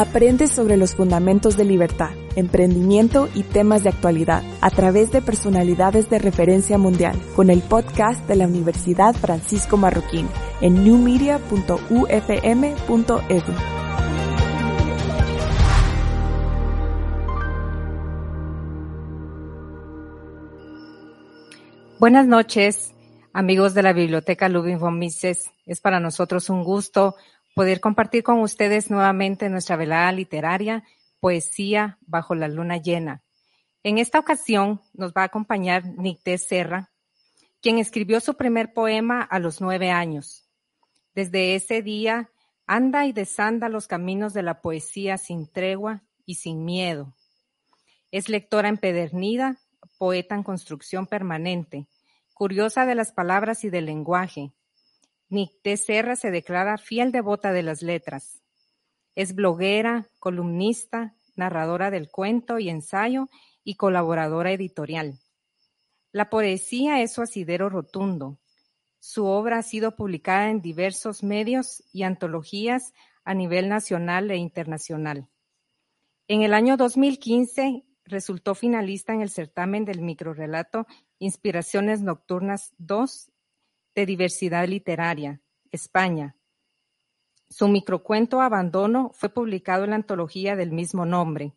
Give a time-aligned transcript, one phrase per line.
[0.00, 6.08] Aprende sobre los fundamentos de libertad, emprendimiento y temas de actualidad a través de personalidades
[6.08, 10.26] de referencia mundial con el podcast de la Universidad Francisco Marroquín
[10.62, 13.52] en newmedia.ufm.edu.
[21.98, 22.94] Buenas noches,
[23.34, 24.78] amigos de la Biblioteca Lubin.
[25.66, 27.16] Es para nosotros un gusto
[27.54, 30.84] poder compartir con ustedes nuevamente nuestra velada literaria,
[31.20, 33.22] Poesía bajo la luna llena.
[33.82, 36.90] En esta ocasión nos va a acompañar Nicté Serra,
[37.60, 40.48] quien escribió su primer poema a los nueve años.
[41.14, 42.30] Desde ese día
[42.66, 47.14] anda y desanda los caminos de la poesía sin tregua y sin miedo.
[48.10, 49.58] Es lectora empedernida,
[49.98, 51.86] poeta en construcción permanente,
[52.32, 54.52] curiosa de las palabras y del lenguaje,
[55.30, 58.42] Nicté Serra se declara fiel devota de las letras.
[59.14, 63.28] Es bloguera, columnista, narradora del cuento y ensayo
[63.62, 65.20] y colaboradora editorial.
[66.10, 68.40] La poesía es su asidero rotundo.
[68.98, 75.28] Su obra ha sido publicada en diversos medios y antologías a nivel nacional e internacional.
[76.26, 80.88] En el año 2015 resultó finalista en el certamen del microrelato
[81.20, 83.29] Inspiraciones Nocturnas 2
[84.00, 86.34] de Diversidad Literaria, España.
[87.50, 91.52] Su microcuento Abandono fue publicado en la antología del mismo nombre.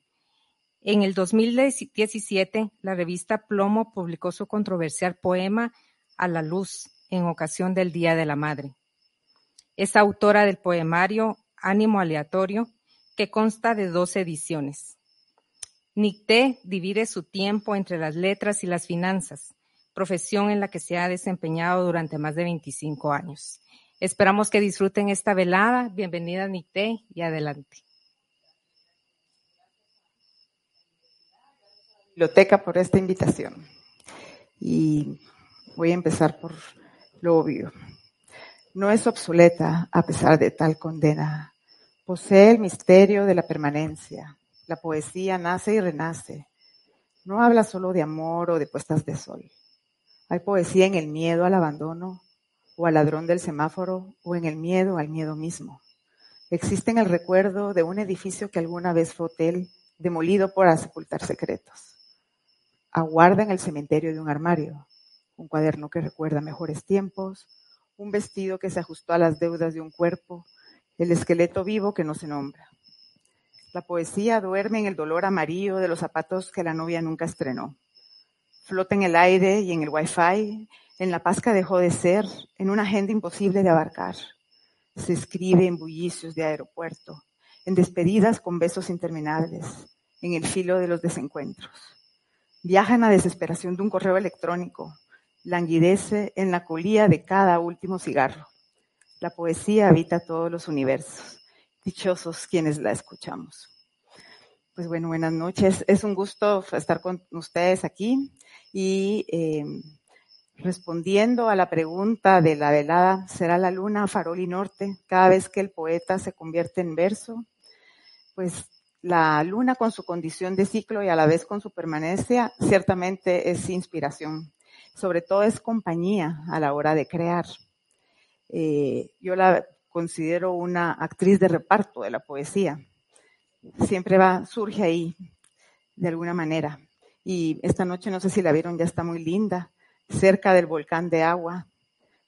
[0.82, 5.72] En el 2017, la revista Plomo publicó su controversial poema
[6.18, 8.76] A la luz en ocasión del Día de la Madre.
[9.78, 12.68] Es autora del poemario Ánimo Aleatorio,
[13.16, 14.98] que consta de dos ediciones.
[15.96, 19.56] Nicté divide su tiempo entre las letras y las finanzas
[19.94, 23.62] profesión en la que se ha desempeñado durante más de 25 años.
[24.00, 25.90] Esperamos que disfruten esta velada.
[25.90, 27.78] Bienvenida, Nicté, y adelante.
[32.10, 33.66] Biblioteca por esta invitación.
[34.60, 35.22] Y
[35.76, 36.54] voy a empezar por
[37.22, 37.72] lo obvio.
[38.74, 41.54] No es obsoleta a pesar de tal condena.
[42.06, 44.38] Posee el misterio de la permanencia.
[44.68, 46.48] La poesía nace y renace.
[47.26, 49.50] No habla solo de amor o de puestas de sol.
[50.30, 52.24] Hay poesía en el miedo al abandono
[52.78, 55.82] o al ladrón del semáforo o en el miedo al miedo mismo.
[56.50, 61.24] Existe en el recuerdo de un edificio que alguna vez fue hotel, demolido para sepultar
[61.26, 61.96] secretos.
[62.92, 64.88] Aguarda en el cementerio de un armario,
[65.36, 67.48] un cuaderno que recuerda mejores tiempos,
[67.98, 70.46] un vestido que se ajustó a las deudas de un cuerpo,
[70.98, 72.70] el esqueleto vivo que no se nombra.
[73.74, 77.76] La poesía duerme en el dolor amarillo de los zapatos que la novia nunca estrenó
[78.64, 82.26] flota en el aire y en el wifi, en la que dejó de ser,
[82.58, 84.16] en una agenda imposible de abarcar.
[84.96, 87.24] Se escribe en bullicios de aeropuerto,
[87.66, 89.66] en despedidas con besos interminables,
[90.22, 91.72] en el filo de los desencuentros.
[92.62, 94.98] Viaja en la desesperación de un correo electrónico,
[95.44, 98.48] languidece en la colía de cada último cigarro.
[99.20, 101.40] La poesía habita todos los universos.
[101.84, 103.73] Dichosos quienes la escuchamos.
[104.76, 105.86] Pues bueno, buenas noches.
[105.88, 108.32] Es un gusto estar con ustedes aquí
[108.72, 109.84] y em,
[110.56, 115.48] respondiendo a la pregunta de la velada, ¿será la luna farol y norte cada vez
[115.48, 117.46] que el poeta se convierte en verso?
[118.34, 118.66] Pues
[119.04, 123.52] la luna con su condición de ciclo y a la vez con su permanencia ciertamente
[123.52, 124.54] es inspiración.
[124.96, 127.46] Sobre todo es compañía a la hora de crear.
[128.50, 132.80] Eh, yo la considero una actriz de reparto de la poesía.
[133.86, 135.16] Siempre va, surge ahí
[135.96, 136.80] de alguna manera.
[137.24, 139.72] Y esta noche, no sé si la vieron, ya está muy linda,
[140.10, 141.68] cerca del volcán de agua,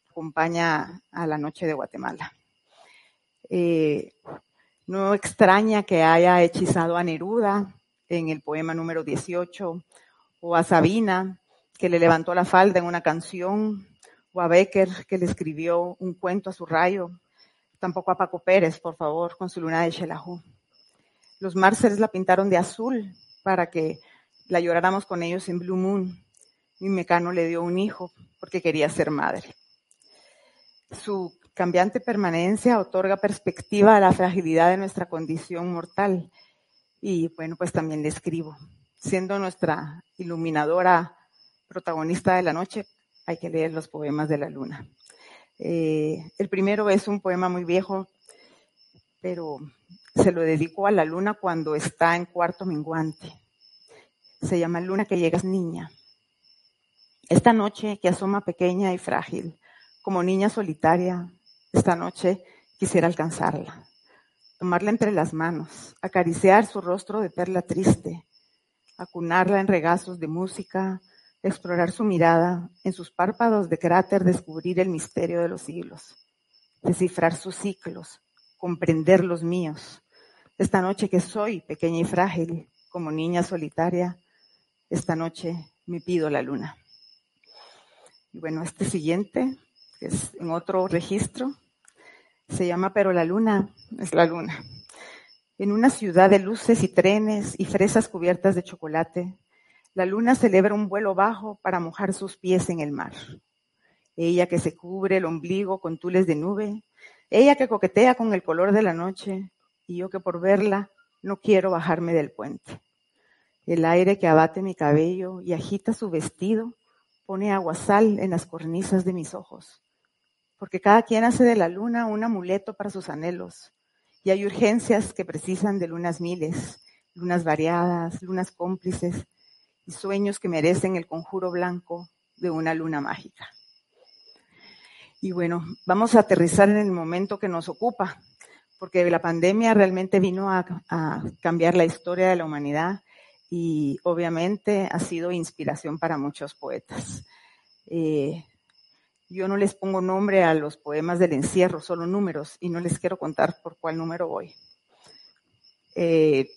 [0.10, 2.32] acompaña a la noche de Guatemala.
[3.50, 4.14] Eh,
[4.88, 7.74] no extraña que haya hechizado a Neruda
[8.08, 9.84] en el poema número 18,
[10.40, 11.40] o a Sabina,
[11.78, 13.88] que le levantó la falda en una canción,
[14.32, 17.10] o a Becker, que le escribió un cuento a su rayo,
[17.80, 20.42] tampoco a Paco Pérez, por favor, con su luna de Xelajú.
[21.46, 23.14] Los Márceles la pintaron de azul
[23.44, 24.00] para que
[24.48, 26.26] la lloráramos con ellos en Blue Moon.
[26.80, 29.54] Mi mecano le dio un hijo porque quería ser madre.
[30.90, 36.32] Su cambiante permanencia otorga perspectiva a la fragilidad de nuestra condición mortal.
[37.00, 38.58] Y bueno, pues también le escribo.
[38.96, 41.16] Siendo nuestra iluminadora
[41.68, 42.88] protagonista de la noche,
[43.28, 44.90] hay que leer los poemas de la luna.
[45.60, 48.08] Eh, el primero es un poema muy viejo,
[49.22, 49.60] pero
[50.16, 53.34] se lo dedico a la luna cuando está en cuarto menguante
[54.46, 55.92] se llama Luna que llegas niña.
[57.30, 59.60] Esta noche que asoma pequeña y frágil,
[60.02, 61.32] como niña solitaria,
[61.74, 62.44] esta noche
[62.78, 63.84] quisiera alcanzarla,
[64.60, 68.28] tomarla entre las manos, acariciar su rostro de perla triste,
[68.98, 71.02] acunarla en regazos de música,
[71.42, 76.16] explorar su mirada, en sus párpados de cráter descubrir el misterio de los siglos,
[76.84, 78.22] descifrar sus ciclos,
[78.58, 80.04] comprender los míos.
[80.58, 84.18] Esta noche que soy pequeña y frágil, como niña solitaria,
[84.90, 85.54] esta noche
[85.86, 86.78] me pido la luna.
[88.32, 89.58] Y bueno, este siguiente,
[90.00, 91.56] que es en otro registro,
[92.48, 94.64] se llama Pero la luna es la luna.
[95.58, 99.38] En una ciudad de luces y trenes y fresas cubiertas de chocolate,
[99.94, 103.14] la luna celebra un vuelo bajo para mojar sus pies en el mar.
[104.16, 106.82] Ella que se cubre el ombligo con tules de nube,
[107.30, 109.52] ella que coquetea con el color de la noche,
[109.88, 110.92] y yo que por verla
[111.22, 112.82] no quiero bajarme del puente.
[113.66, 116.74] El aire que abate mi cabello y agita su vestido
[117.26, 119.82] pone aguasal en las cornisas de mis ojos
[120.58, 123.74] porque cada quien hace de la luna un amuleto para sus anhelos.
[124.24, 126.82] Y hay urgencias que precisan de lunas miles,
[127.14, 129.28] lunas variadas, lunas cómplices
[129.86, 133.48] y sueños que merecen el conjuro blanco de una luna mágica.
[135.22, 138.20] Y bueno, vamos a aterrizar en el momento que nos ocupa,
[138.80, 140.66] porque la pandemia realmente vino a,
[141.42, 143.02] cambiar la historia de la humanidad
[143.50, 147.26] y obviamente ha sido inspiración para muchos poetas.
[147.88, 148.44] Eh,
[149.30, 153.00] yo no les pongo nombre a los poemas del encierro, solo números, y no les
[153.00, 154.54] quiero contar por cuál número voy.
[155.96, 156.50] Eh,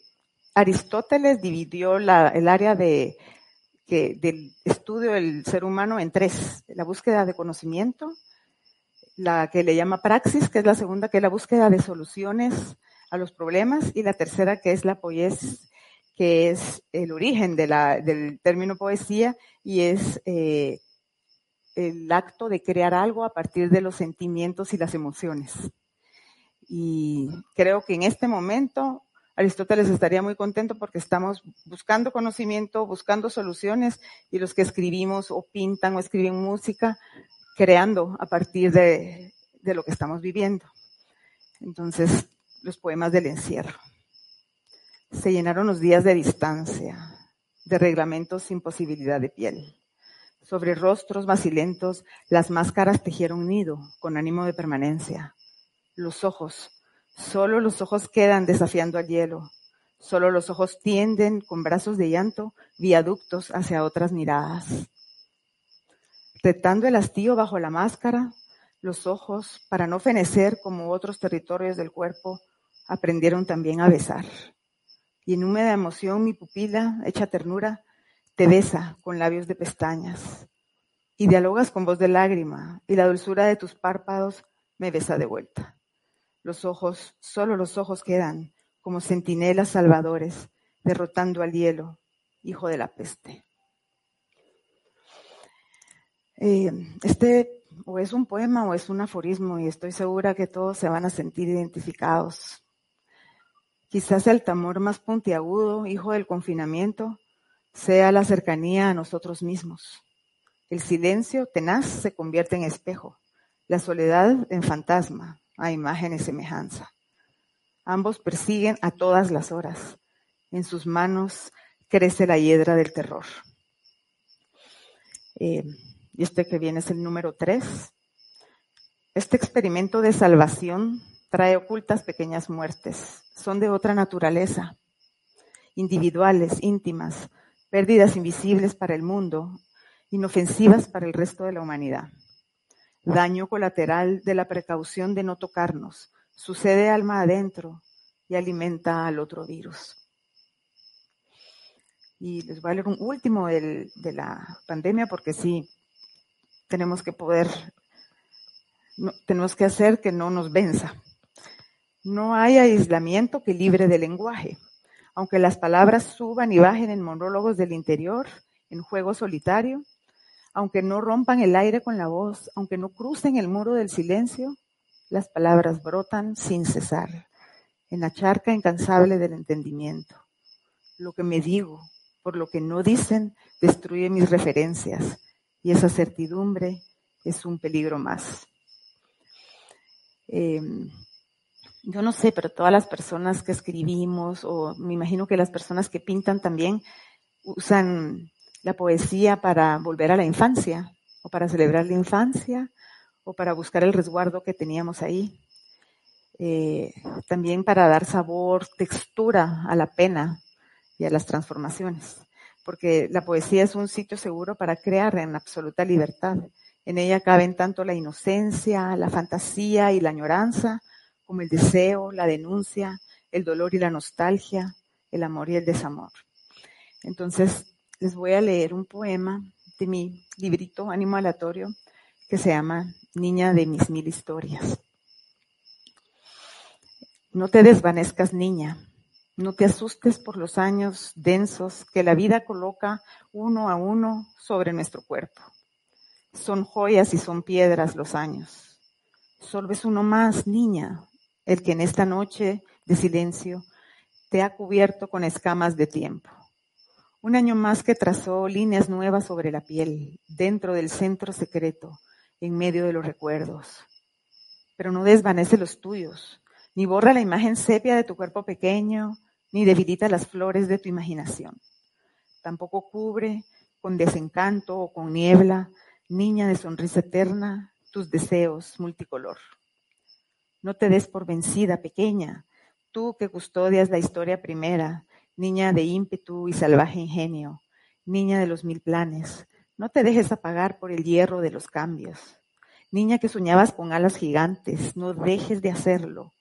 [0.54, 3.16] Aristóteles dividió el área de,
[3.88, 6.64] del estudio del ser humano en tres.
[6.68, 8.12] La búsqueda de conocimiento,
[9.18, 12.76] la que le llama praxis, que es la segunda, que es la búsqueda de soluciones
[13.10, 15.58] a los problemas, y la tercera, que es la poesía,
[16.14, 20.80] que es el origen del término poesía y es eh,
[21.76, 25.52] el acto de crear algo a partir de los sentimientos y las emociones.
[26.68, 29.04] Y creo que en este momento
[29.36, 34.00] Aristóteles estaría muy contento porque estamos buscando conocimiento, buscando soluciones
[34.32, 36.98] y los que escribimos o pintan o escriben música,
[37.58, 39.34] creando a partir de,
[39.64, 40.64] lo que estamos viviendo.
[41.60, 42.28] Entonces,
[42.62, 43.76] los poemas del encierro.
[45.10, 47.16] Se llenaron los días de distancia,
[47.64, 49.74] de reglamentos sin posibilidad de piel.
[50.40, 55.34] Sobre rostros vacilentos, las máscaras tejieron nido con ánimo de permanencia.
[55.96, 56.70] Los ojos,
[57.16, 59.50] solo los ojos quedan desafiando al hielo.
[59.98, 64.88] Solo los ojos tienden con brazos de llanto viaductos hacia otras miradas.
[66.42, 68.32] Retando el hastío bajo la máscara,
[68.80, 72.40] los ojos, para no fenecer como otros territorios del cuerpo,
[72.86, 74.24] aprendieron también a besar.
[75.24, 77.84] Y en húmeda emoción mi pupila, hecha ternura,
[78.36, 80.46] te besa con labios de pestañas
[81.16, 84.44] y dialogas con voz de lágrima y la dulzura de tus párpados
[84.78, 85.76] me besa de vuelta.
[86.44, 90.50] Los ojos, solo los ojos quedan como centinelas salvadores
[90.84, 91.98] derrotando al hielo,
[92.42, 93.47] hijo de la peste.
[96.40, 96.70] Eh,
[97.02, 100.88] este o es un poema o es un aforismo y estoy segura que todos se
[100.88, 102.64] van a sentir identificados.
[103.88, 107.18] Quizás el tamor más puntiagudo, hijo del confinamiento,
[107.72, 110.02] sea la cercanía a nosotros mismos.
[110.70, 113.18] El silencio tenaz se convierte en espejo,
[113.66, 116.92] la soledad en fantasma, a imagen y semejanza.
[117.84, 119.98] Ambos persiguen a todas las horas.
[120.50, 121.52] En sus manos
[121.88, 123.24] crece la hiedra del terror.
[125.40, 125.64] Eh,
[126.18, 127.94] y este que viene es el número tres.
[129.14, 133.22] Este experimento de salvación trae ocultas pequeñas muertes.
[133.36, 134.76] Son de otra naturaleza,
[135.76, 137.30] individuales, íntimas,
[137.70, 139.60] pérdidas invisibles para el mundo,
[140.10, 142.08] inofensivas para el resto de la humanidad.
[143.04, 147.80] Daño colateral de la precaución de no tocarnos, sucede alma adentro
[148.26, 150.10] y alimenta al otro virus.
[152.18, 155.70] Y les voy a leer un último de la pandemia porque sí,
[156.68, 157.48] tenemos que poder,
[159.26, 160.94] tenemos que hacer que no nos venza.
[162.04, 164.56] No hay aislamiento que libre del lenguaje
[165.18, 168.28] aunque las palabras suban y bajen en monólogos del interior,
[168.70, 169.82] en juego solitario,
[170.54, 174.54] aunque no rompan el aire con la voz, aunque no crucen el muro del silencio,
[175.10, 177.26] las palabras brotan sin cesar,
[177.90, 180.14] en la charca incansable del entendimiento.
[180.98, 181.80] Lo que me digo,
[182.22, 185.18] por lo que no dicen, destruye mis referencias,
[185.62, 186.82] y esa certidumbre
[187.24, 188.46] es un peligro más.
[190.28, 190.60] Eh,
[191.82, 195.88] yo no sé, pero todas las personas que escribimos, o me imagino que las personas
[195.88, 196.82] que pintan también
[197.44, 198.30] usan
[198.62, 202.70] la poesía para volver a la infancia, o para celebrar la infancia,
[203.24, 205.40] o para buscar el resguardo que teníamos ahí.
[206.38, 206.92] eh,
[207.26, 210.40] también para dar sabor, textura a la pena
[210.96, 212.20] y a las transformaciones,
[212.68, 216.36] porque la poesía es un sitio seguro para crear en absoluta libertad.
[216.84, 220.82] En ella caben tanto la inocencia, la fantasía y la añoranza,
[221.24, 223.00] como el deseo, la denuncia,
[223.32, 224.76] el dolor y la nostalgia,
[225.10, 226.10] el amor y el desamor.
[227.04, 229.42] Entonces, les voy a leer un poema
[229.80, 231.70] de mi librito Ánimo Aleatorio
[232.28, 234.78] que se llama Niña de mis mil historias.
[237.32, 238.87] No te desvanezcas, niña.
[239.38, 244.72] No te asustes por los años densos que la vida coloca uno a uno sobre
[244.72, 245.40] nuestro cuerpo.
[246.32, 248.80] Son joyas y son piedras los años.
[249.38, 251.04] Solo es uno más, niña,
[251.46, 253.62] el que en esta noche de silencio
[254.28, 256.30] te ha cubierto con escamas de tiempo.
[257.20, 262.00] Un año más que trazó líneas nuevas sobre la piel, dentro del centro secreto,
[262.40, 263.84] en medio de los recuerdos.
[264.76, 266.42] Pero no desvanece los tuyos,
[266.74, 269.16] ni borra la imagen sepia de tu cuerpo pequeño,
[269.52, 271.60] ni debilita las flores de tu imaginación.
[272.42, 273.44] Tampoco cubre
[273.80, 275.70] con desencanto o con niebla,
[276.08, 279.38] niña de sonrisa eterna, tus deseos multicolor.
[280.62, 282.46] No te des por vencida, pequeña,
[282.90, 287.62] tú que custodias la historia primera, niña de ímpetu y salvaje ingenio,
[288.04, 292.18] niña de los mil planes, no te dejes apagar por el hierro de los cambios.
[292.90, 296.32] Niña que soñabas con alas gigantes, no dejes de hacerlo.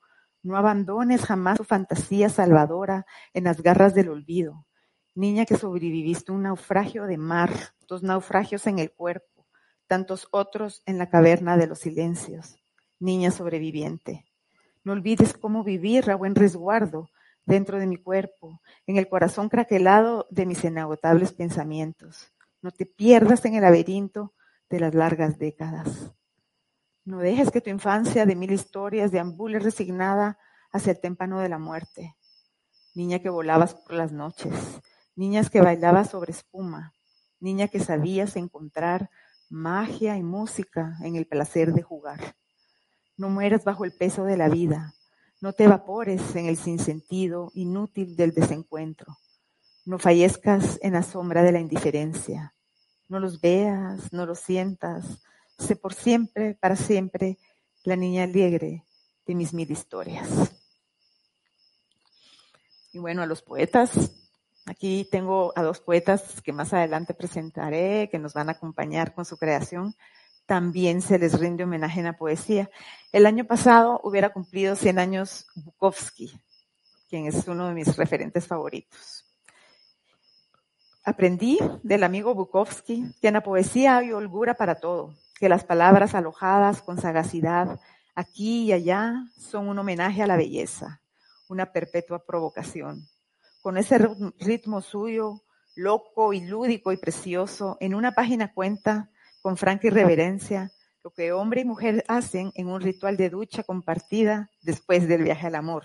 [0.47, 4.65] No abandones jamás tu fantasía salvadora en las garras del olvido.
[5.13, 7.51] Niña que sobreviviste un naufragio de mar,
[7.85, 9.45] dos naufragios en el cuerpo,
[9.87, 12.55] tantos otros en la caverna de los silencios.
[12.97, 14.23] Niña sobreviviente.
[14.85, 17.09] No olvides cómo vivir a buen resguardo
[17.45, 22.31] dentro de mi cuerpo, en el corazón craquelado de mis inagotables pensamientos.
[22.61, 24.33] No te pierdas en el laberinto
[24.69, 26.13] de las largas décadas.
[27.07, 30.37] No dejes que tu infancia de mil historias deambule resignada
[30.73, 32.17] hacia el témpano de la muerte.
[32.95, 34.53] Niña que volabas por las noches,
[35.15, 36.93] niñas que bailabas sobre espuma,
[37.39, 39.09] niña que sabías encontrar
[39.49, 42.35] magia y música en el placer de jugar.
[43.15, 44.93] No mueras bajo el peso de la vida,
[45.39, 49.17] no te evapores en el sinsentido inútil del desencuentro.
[49.85, 52.53] No fallezcas en la sombra de la indiferencia.
[53.07, 55.21] No los veas, no los sientas,
[55.57, 57.37] sé por siempre, para siempre,
[57.83, 58.83] la niña alegre
[59.25, 60.51] de mis mil historias.
[62.93, 64.11] Y bueno, a los poetas,
[64.65, 69.25] aquí tengo a dos poetas que más adelante presentaré, que nos van a acompañar con
[69.25, 69.95] su creación.
[70.45, 72.69] También se les rinde homenaje en la poesía.
[73.11, 76.41] El año pasado hubiera cumplido 100 años Bukowski,
[77.09, 79.25] quien es uno de mis referentes favoritos.
[81.03, 86.15] Aprendí del amigo Bukowski que en la poesía hay holgura para todo, que las palabras
[86.15, 87.79] alojadas con sagacidad
[88.15, 91.01] aquí y allá son un homenaje a la belleza,
[91.47, 93.07] una perpetua provocación.
[93.61, 93.99] Con ese
[94.39, 95.43] ritmo suyo,
[95.75, 100.71] loco y lúdico y precioso, en una página cuenta con franca irreverencia
[101.03, 105.47] lo que hombre y mujer hacen en un ritual de ducha compartida después del viaje
[105.47, 105.83] al amor.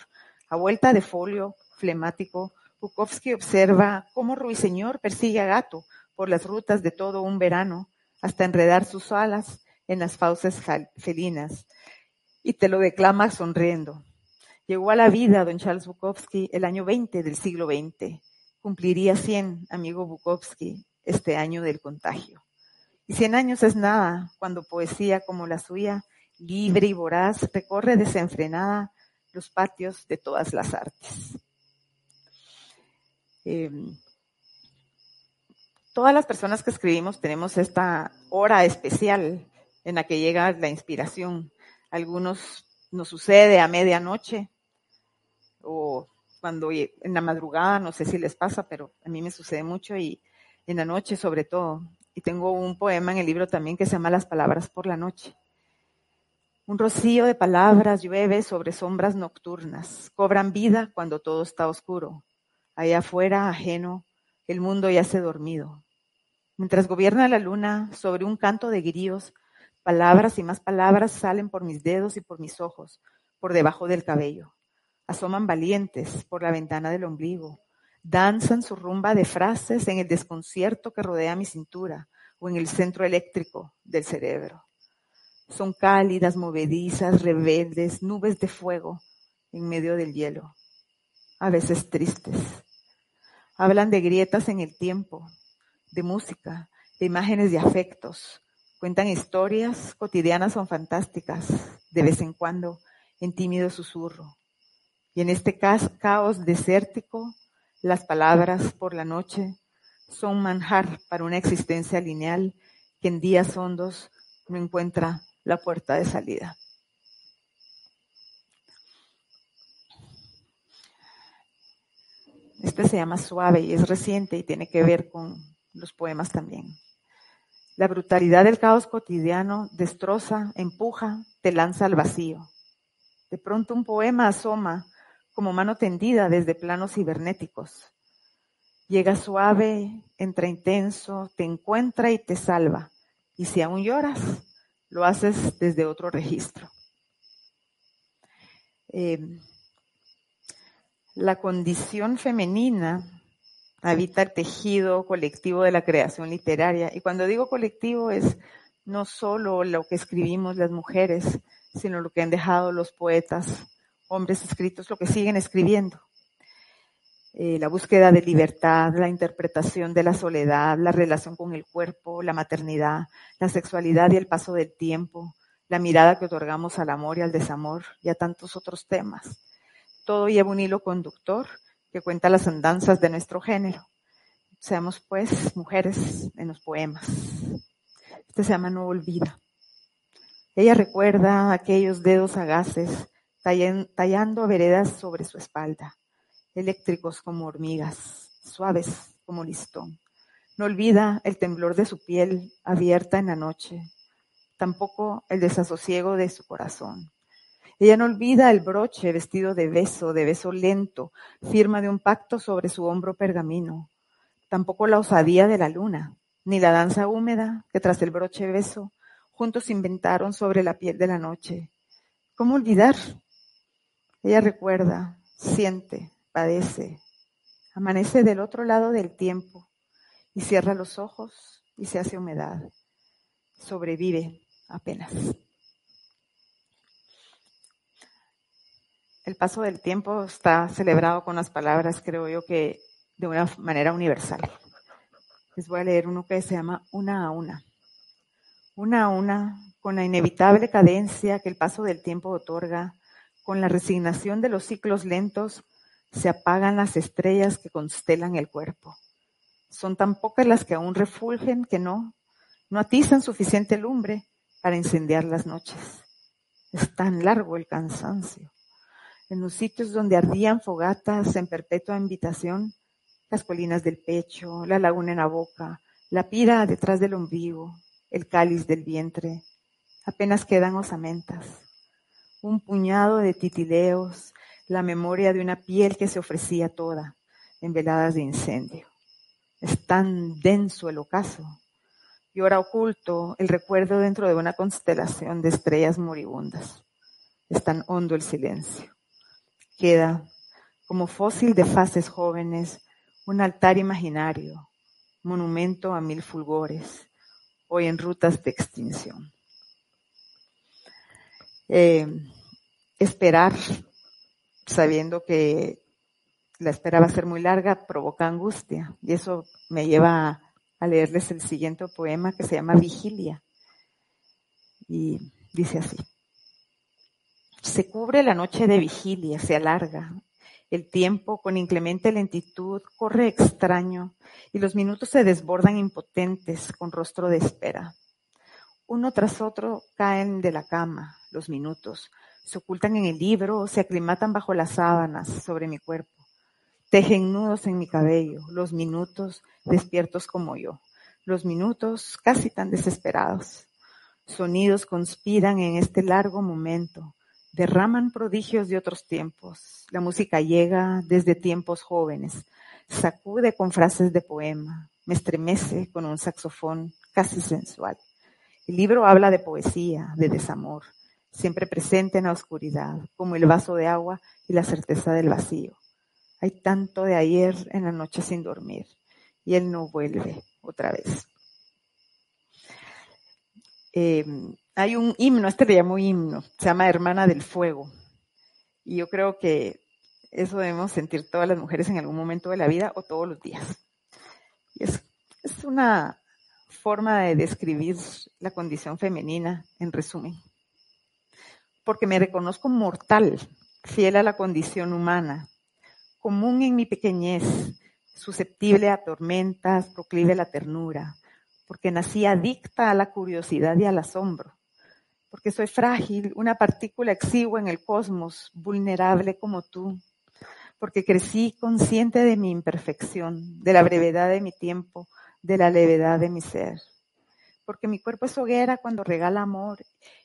[0.48, 5.84] A vuelta de folio flemático, Bukowski observa cómo Ruiseñor persigue a Gato
[6.16, 7.91] por las rutas de todo un verano
[8.22, 10.62] hasta enredar sus alas en las fauces
[10.96, 11.66] felinas,
[12.42, 14.04] y te lo declama sonriendo.
[14.66, 18.20] Llegó a la vida don Charles Bukowski el año 20 del siglo XX.
[18.60, 22.44] Cumpliría 100, amigo Bukowski, este año del contagio.
[23.06, 26.04] Y 100 años es nada cuando poesía como la suya,
[26.38, 28.92] libre y voraz, recorre desenfrenada
[29.32, 31.38] los patios de todas las artes.
[33.44, 33.96] Em,
[35.92, 39.46] todas las personas que escribimos tenemos esta hora especial
[39.84, 41.52] en la que llega la inspiración.
[41.90, 44.50] Algunos nos sucede a medianoche
[45.62, 46.08] o
[46.40, 49.96] cuando en la madrugada, no sé si les pasa, pero a mí me sucede mucho
[49.96, 50.20] y
[50.66, 51.82] en la noche sobre todo.
[52.14, 54.96] Y tengo un poema en el libro también que se llama Las palabras por la
[54.96, 55.36] noche.
[56.66, 62.24] Un rocío de palabras llueve sobre sombras nocturnas, cobran vida cuando todo está oscuro.
[62.74, 64.06] Allá afuera, ajeno,
[64.46, 65.81] el mundo yace dormido.
[66.62, 69.34] Mientras gobierna la luna sobre un canto de grillos,
[69.82, 73.00] palabras y más palabras salen por mis dedos y por mis ojos,
[73.40, 74.54] por debajo del cabello.
[75.08, 77.58] Asoman valientes por la ventana del ombligo.
[78.04, 82.68] Danzan su rumba de frases en el desconcierto que rodea mi cintura o en el
[82.68, 84.62] centro eléctrico del cerebro.
[85.48, 89.02] Son cálidas, movedizas, rebeldes, nubes de fuego
[89.50, 90.54] en medio del hielo,
[91.40, 92.36] a veces tristes,
[93.56, 95.26] Hablan de grietas en el tiempo,
[95.92, 96.68] de música,
[96.98, 98.42] de imágenes de afectos.
[98.80, 101.46] Cuentan historias cotidianas o fantásticas,
[101.90, 102.80] de vez en cuando,
[103.20, 104.36] en tímido susurro.
[105.14, 107.34] Y en este caos desértico,
[107.82, 109.58] las palabras por la noche
[110.08, 112.54] son manjar para una existencia lineal
[113.00, 114.10] que en días hondos
[114.48, 116.56] no encuentra la puerta de salida.
[122.62, 126.76] Este se llama Suave y es reciente y tiene que ver con los poemas también.
[127.76, 132.50] La brutalidad del caos cotidiano destroza, empuja, te lanza al vacío.
[133.30, 134.86] De pronto un poema asoma
[135.32, 137.92] como mano tendida desde planos cibernéticos.
[138.88, 142.90] Llega suave, entra intenso, te encuentra y te salva.
[143.36, 144.20] Y si aún lloras,
[144.90, 146.68] lo haces desde otro registro.
[148.88, 149.18] Eh,
[151.14, 153.21] la condición femenina
[153.82, 156.90] habita el tejido colectivo de la creación literaria.
[156.94, 158.38] Y cuando digo colectivo es
[158.84, 161.40] no solo lo que escribimos las mujeres,
[161.74, 163.66] sino lo que han dejado los poetas,
[164.08, 166.00] hombres escritos, lo que siguen escribiendo.
[167.34, 172.22] Eh, la búsqueda de libertad, la interpretación de la soledad, la relación con el cuerpo,
[172.22, 173.08] la maternidad,
[173.40, 175.34] la sexualidad y el paso del tiempo,
[175.68, 179.38] la mirada que otorgamos al amor y al desamor y a tantos otros temas
[180.04, 181.46] todo lleva un hilo conductor
[181.92, 183.86] que cuenta las andanzas de nuestro género.
[184.58, 187.06] Seamos pues mujeres en los poemas.
[188.28, 189.40] Este se llama No Olvida.
[190.56, 193.08] Ella recuerda aquellos dedos sagaces
[193.42, 195.98] tallando veredas sobre su espalda,
[196.54, 200.00] eléctricos como hormigas, suaves como listón.
[200.56, 203.90] No olvida el temblor de su piel abierta en la noche,
[204.58, 207.10] tampoco el desasosiego de su corazón.
[207.82, 211.12] Ella no olvida el broche vestido de beso, de beso lento,
[211.50, 213.90] firma de un pacto sobre su hombro pergamino.
[214.48, 218.92] Tampoco la osadía de la luna, ni la danza húmeda que tras el broche beso
[219.32, 221.72] juntos inventaron sobre la piel de la noche.
[222.36, 222.94] ¿Cómo olvidar?
[224.22, 227.00] Ella recuerda, siente, padece,
[227.74, 229.68] amanece del otro lado del tiempo
[230.34, 232.62] y cierra los ojos y se hace humedad.
[233.54, 235.10] Sobrevive apenas.
[239.32, 242.80] El paso del tiempo está celebrado con las palabras, creo yo, que
[243.16, 244.42] de una manera universal.
[245.56, 247.64] Les voy a leer uno que se llama Una a una.
[248.74, 252.92] Una a una, con la inevitable cadencia que el paso del tiempo otorga,
[253.42, 255.64] con la resignación de los ciclos lentos,
[256.12, 258.98] se apagan las estrellas que constelan el cuerpo.
[259.70, 262.12] Son tan pocas las que aún refulgen que no,
[262.68, 264.26] no atizan suficiente lumbre
[264.60, 266.04] para incendiar las noches.
[266.70, 268.52] Es tan largo el cansancio
[269.32, 272.74] en los sitios donde ardían fogatas en perpetua invitación,
[273.30, 277.74] las colinas del pecho, la laguna en la boca, la pira detrás del ombligo,
[278.10, 279.42] el cáliz del vientre,
[280.04, 281.46] apenas quedan osamentas,
[282.42, 284.34] un puñado de titileos,
[284.68, 287.16] la memoria de una piel que se ofrecía toda
[287.62, 288.86] en veladas de incendio.
[289.62, 291.42] Es tan denso el ocaso
[292.34, 296.84] y ahora oculto el recuerdo dentro de una constelación de estrellas moribundas.
[297.48, 298.92] Es tan hondo el silencio
[299.82, 300.24] queda,
[300.86, 302.80] como fósil de fases jóvenes,
[303.26, 304.68] un altar imaginario,
[305.24, 307.08] monumento a mil fulgores,
[307.66, 309.32] hoy en rutas de extinción.
[311.68, 312.06] Eh,
[312.96, 313.54] esperar,
[314.66, 315.82] sabiendo que
[316.60, 318.96] la espera va a ser muy larga, provoca angustia.
[319.02, 320.40] Y eso me lleva
[320.78, 323.42] a leerles el siguiente poema que se llama Vigilia.
[324.86, 325.96] Y dice así.
[327.62, 330.12] Se cubre la noche de vigilia, se alarga.
[330.68, 334.16] El tiempo, con inclemente lentitud, corre extraño
[334.52, 337.94] y los minutos se desbordan impotentes con rostro de espera.
[338.88, 342.10] Uno tras otro caen de la cama los minutos,
[342.44, 346.10] se ocultan en el libro, se aclimatan bajo las sábanas sobre mi cuerpo,
[346.90, 350.80] tejen nudos en mi cabello, los minutos despiertos como yo,
[351.24, 353.68] los minutos casi tan desesperados.
[354.26, 357.14] Sonidos conspiran en este largo momento,
[357.52, 359.86] derraman prodigios de otros tiempos.
[359.90, 362.44] La música llega desde tiempos jóvenes,
[362.88, 367.96] sacude con frases de poema, me estremece con un saxofón casi sensual.
[368.66, 370.84] El libro habla de poesía, de desamor,
[371.30, 375.76] siempre presente en la oscuridad, como el vaso de agua y la certeza del vacío.
[376.40, 378.86] Hay tanto de ayer en la noche sin dormir
[379.44, 381.26] y él no vuelve otra vez.
[383.92, 384.24] Eh,
[384.74, 387.90] hay un himno, este le llamo himno, se llama Hermana del Fuego.
[388.84, 389.80] Y yo creo que
[390.30, 393.40] eso debemos sentir todas las mujeres en algún momento de la vida o todos los
[393.40, 393.84] días.
[394.74, 395.04] Y es,
[395.42, 396.22] es una
[396.68, 397.96] forma de describir
[398.40, 400.34] la condición femenina en resumen.
[401.84, 403.40] porque me reconozco mortal,
[403.82, 405.48] fiel a la condición humana,
[406.20, 407.42] común en mi pequeñez,
[408.14, 411.16] susceptible a tormentas, proclive a la ternura,
[411.66, 414.54] porque nací adicta a la curiosidad y al asombro,
[415.32, 419.98] porque soy frágil, una partícula exigua en el cosmos, vulnerable como tú,
[420.78, 425.08] porque crecí consciente de mi imperfección, de la brevedad de mi tiempo,
[425.40, 426.82] de la levedad de mi ser,
[427.64, 429.78] porque mi cuerpo es hoguera cuando regala amor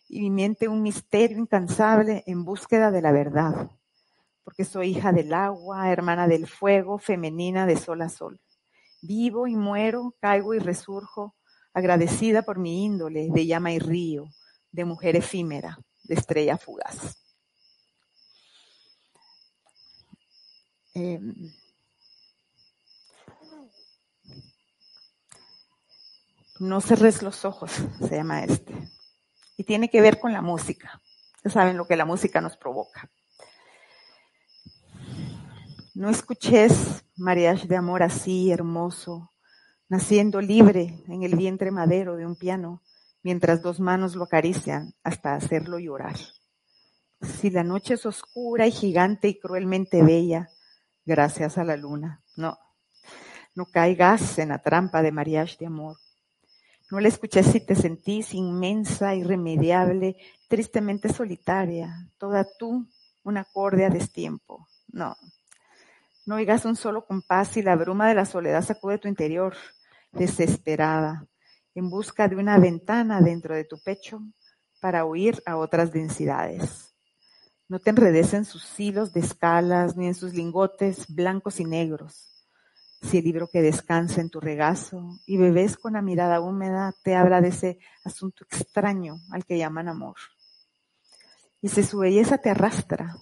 [0.10, 3.72] y mi mente un misterio incansable en búsqueda de la verdad,
[4.44, 8.42] porque soy hija del agua, hermana del fuego, femenina de sol a sol.
[9.02, 11.34] Vivo y muero, caigo y resurjo,
[11.74, 14.26] agradecida por mi índole de llama y río,
[14.72, 17.18] de mujer efímera, de estrella fugaz.
[20.94, 21.52] Em,
[26.60, 28.74] no cerres los ojos, se llama este.
[29.58, 31.02] Y tiene que ver con la música.
[31.44, 33.10] Ya saben lo que la música nos provoca.
[35.94, 39.34] No escuches mariage de amor así, hermoso,
[39.90, 42.84] naciendo libre en el vientre madero de un piano,
[43.28, 46.16] mientras dos manos lo acarician hasta hacerlo llorar.
[47.20, 50.48] Si la noche es oscura y gigante y cruelmente bella,
[51.04, 52.58] gracias a la luna, no,
[53.54, 55.98] no caigas en la trampa de mariage de amor.
[56.90, 60.16] No la escuché si te sentís inmensa, irremediable,
[60.48, 62.88] tristemente solitaria, toda tú,
[63.26, 64.70] un acorde a destiempo.
[64.88, 65.18] No,
[66.26, 69.54] no oigas un solo compás y la bruma de la soledad sacude tu interior
[70.14, 71.28] desesperada,
[71.78, 74.20] en busca de una ventana dentro de tu pecho
[74.80, 76.96] para huir a otras densidades.
[77.70, 82.48] No te enredes en sus hilos de escalas ni en sus lingotes blancos y negros.
[83.04, 87.14] Si el libro que descansa en tu regazo y bebés con la mirada húmeda te
[87.14, 90.16] habla de ese asunto extraño al que llaman amor.
[91.62, 93.18] Y si su belleza te arrastra,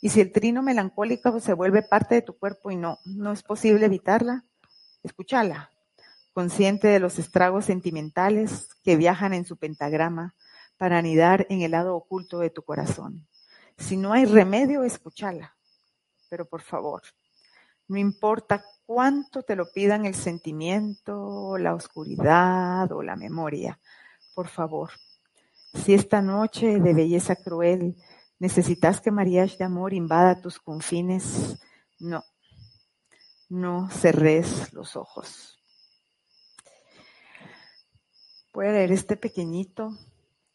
[0.00, 3.44] y si el trino melancólico se vuelve parte de tu cuerpo y no, no es
[3.44, 4.44] posible evitarla,
[5.04, 5.71] escúchala
[6.32, 10.34] consciente de los estragos sentimentales que viajan en su pentagrama
[10.76, 13.26] para anidar en el lado oculto de tu corazón.
[13.78, 15.56] Si no hay remedio, escúchala.
[16.28, 17.02] Pero por favor,
[17.88, 23.78] no importa cuánto te lo pidan el sentimiento, la oscuridad o la memoria,
[24.34, 24.90] por favor.
[25.74, 27.96] Si esta noche de belleza cruel
[28.38, 31.60] necesitas que Marías de amor invada tus confines,
[32.00, 32.24] no,
[33.48, 35.61] no cerres los ojos.
[38.52, 39.96] Voy a leer este pequeñito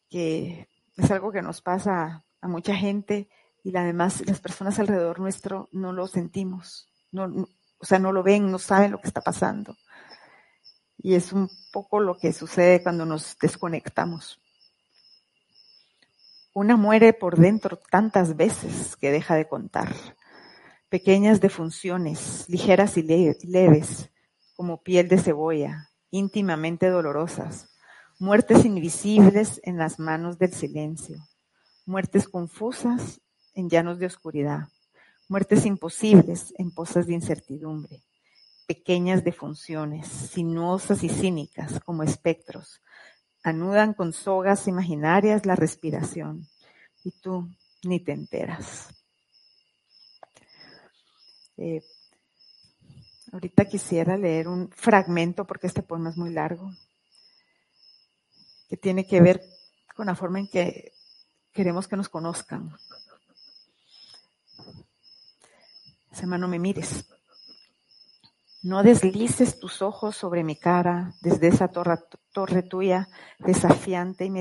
[0.08, 3.28] que es algo que nos pasa a mucha gente
[3.64, 8.50] y además las personas alrededor nuestro no lo sentimos, no, o sea, no lo ven,
[8.50, 9.76] no saben lo que está pasando.
[10.96, 14.40] Y es un poco lo que sucede cuando nos desconectamos.
[16.54, 19.94] Una muere por dentro tantas veces que deja de contar.
[20.88, 24.10] Pequeñas defunciones, ligeras y leves,
[24.56, 27.67] como piel de cebolla, íntimamente dolorosas,
[28.18, 31.28] muertes invisibles en las manos del silencio,
[31.86, 33.20] muertes confusas
[33.54, 34.68] en llanos de oscuridad,
[35.28, 38.02] muertes imposibles en pozas de incertidumbre,
[38.66, 42.82] pequeñas defunciones, sinuosas y cínicas como espectros,
[43.44, 46.44] anudan con sogas imaginarias la respiración
[47.04, 47.48] y tú
[47.84, 48.88] ni te enteras.
[51.56, 51.82] Eh,
[53.32, 56.72] ahorita quisiera leer un fragmento porque este poema es muy largo
[58.68, 59.42] que tiene que ver
[59.96, 60.92] con la forma en que
[61.52, 62.76] queremos que nos conozcan.
[66.12, 67.06] Semana, no me mires.
[68.62, 71.98] No deslices tus ojos sobre mi cara desde esa torre,
[72.32, 74.32] torre tuya desafiante y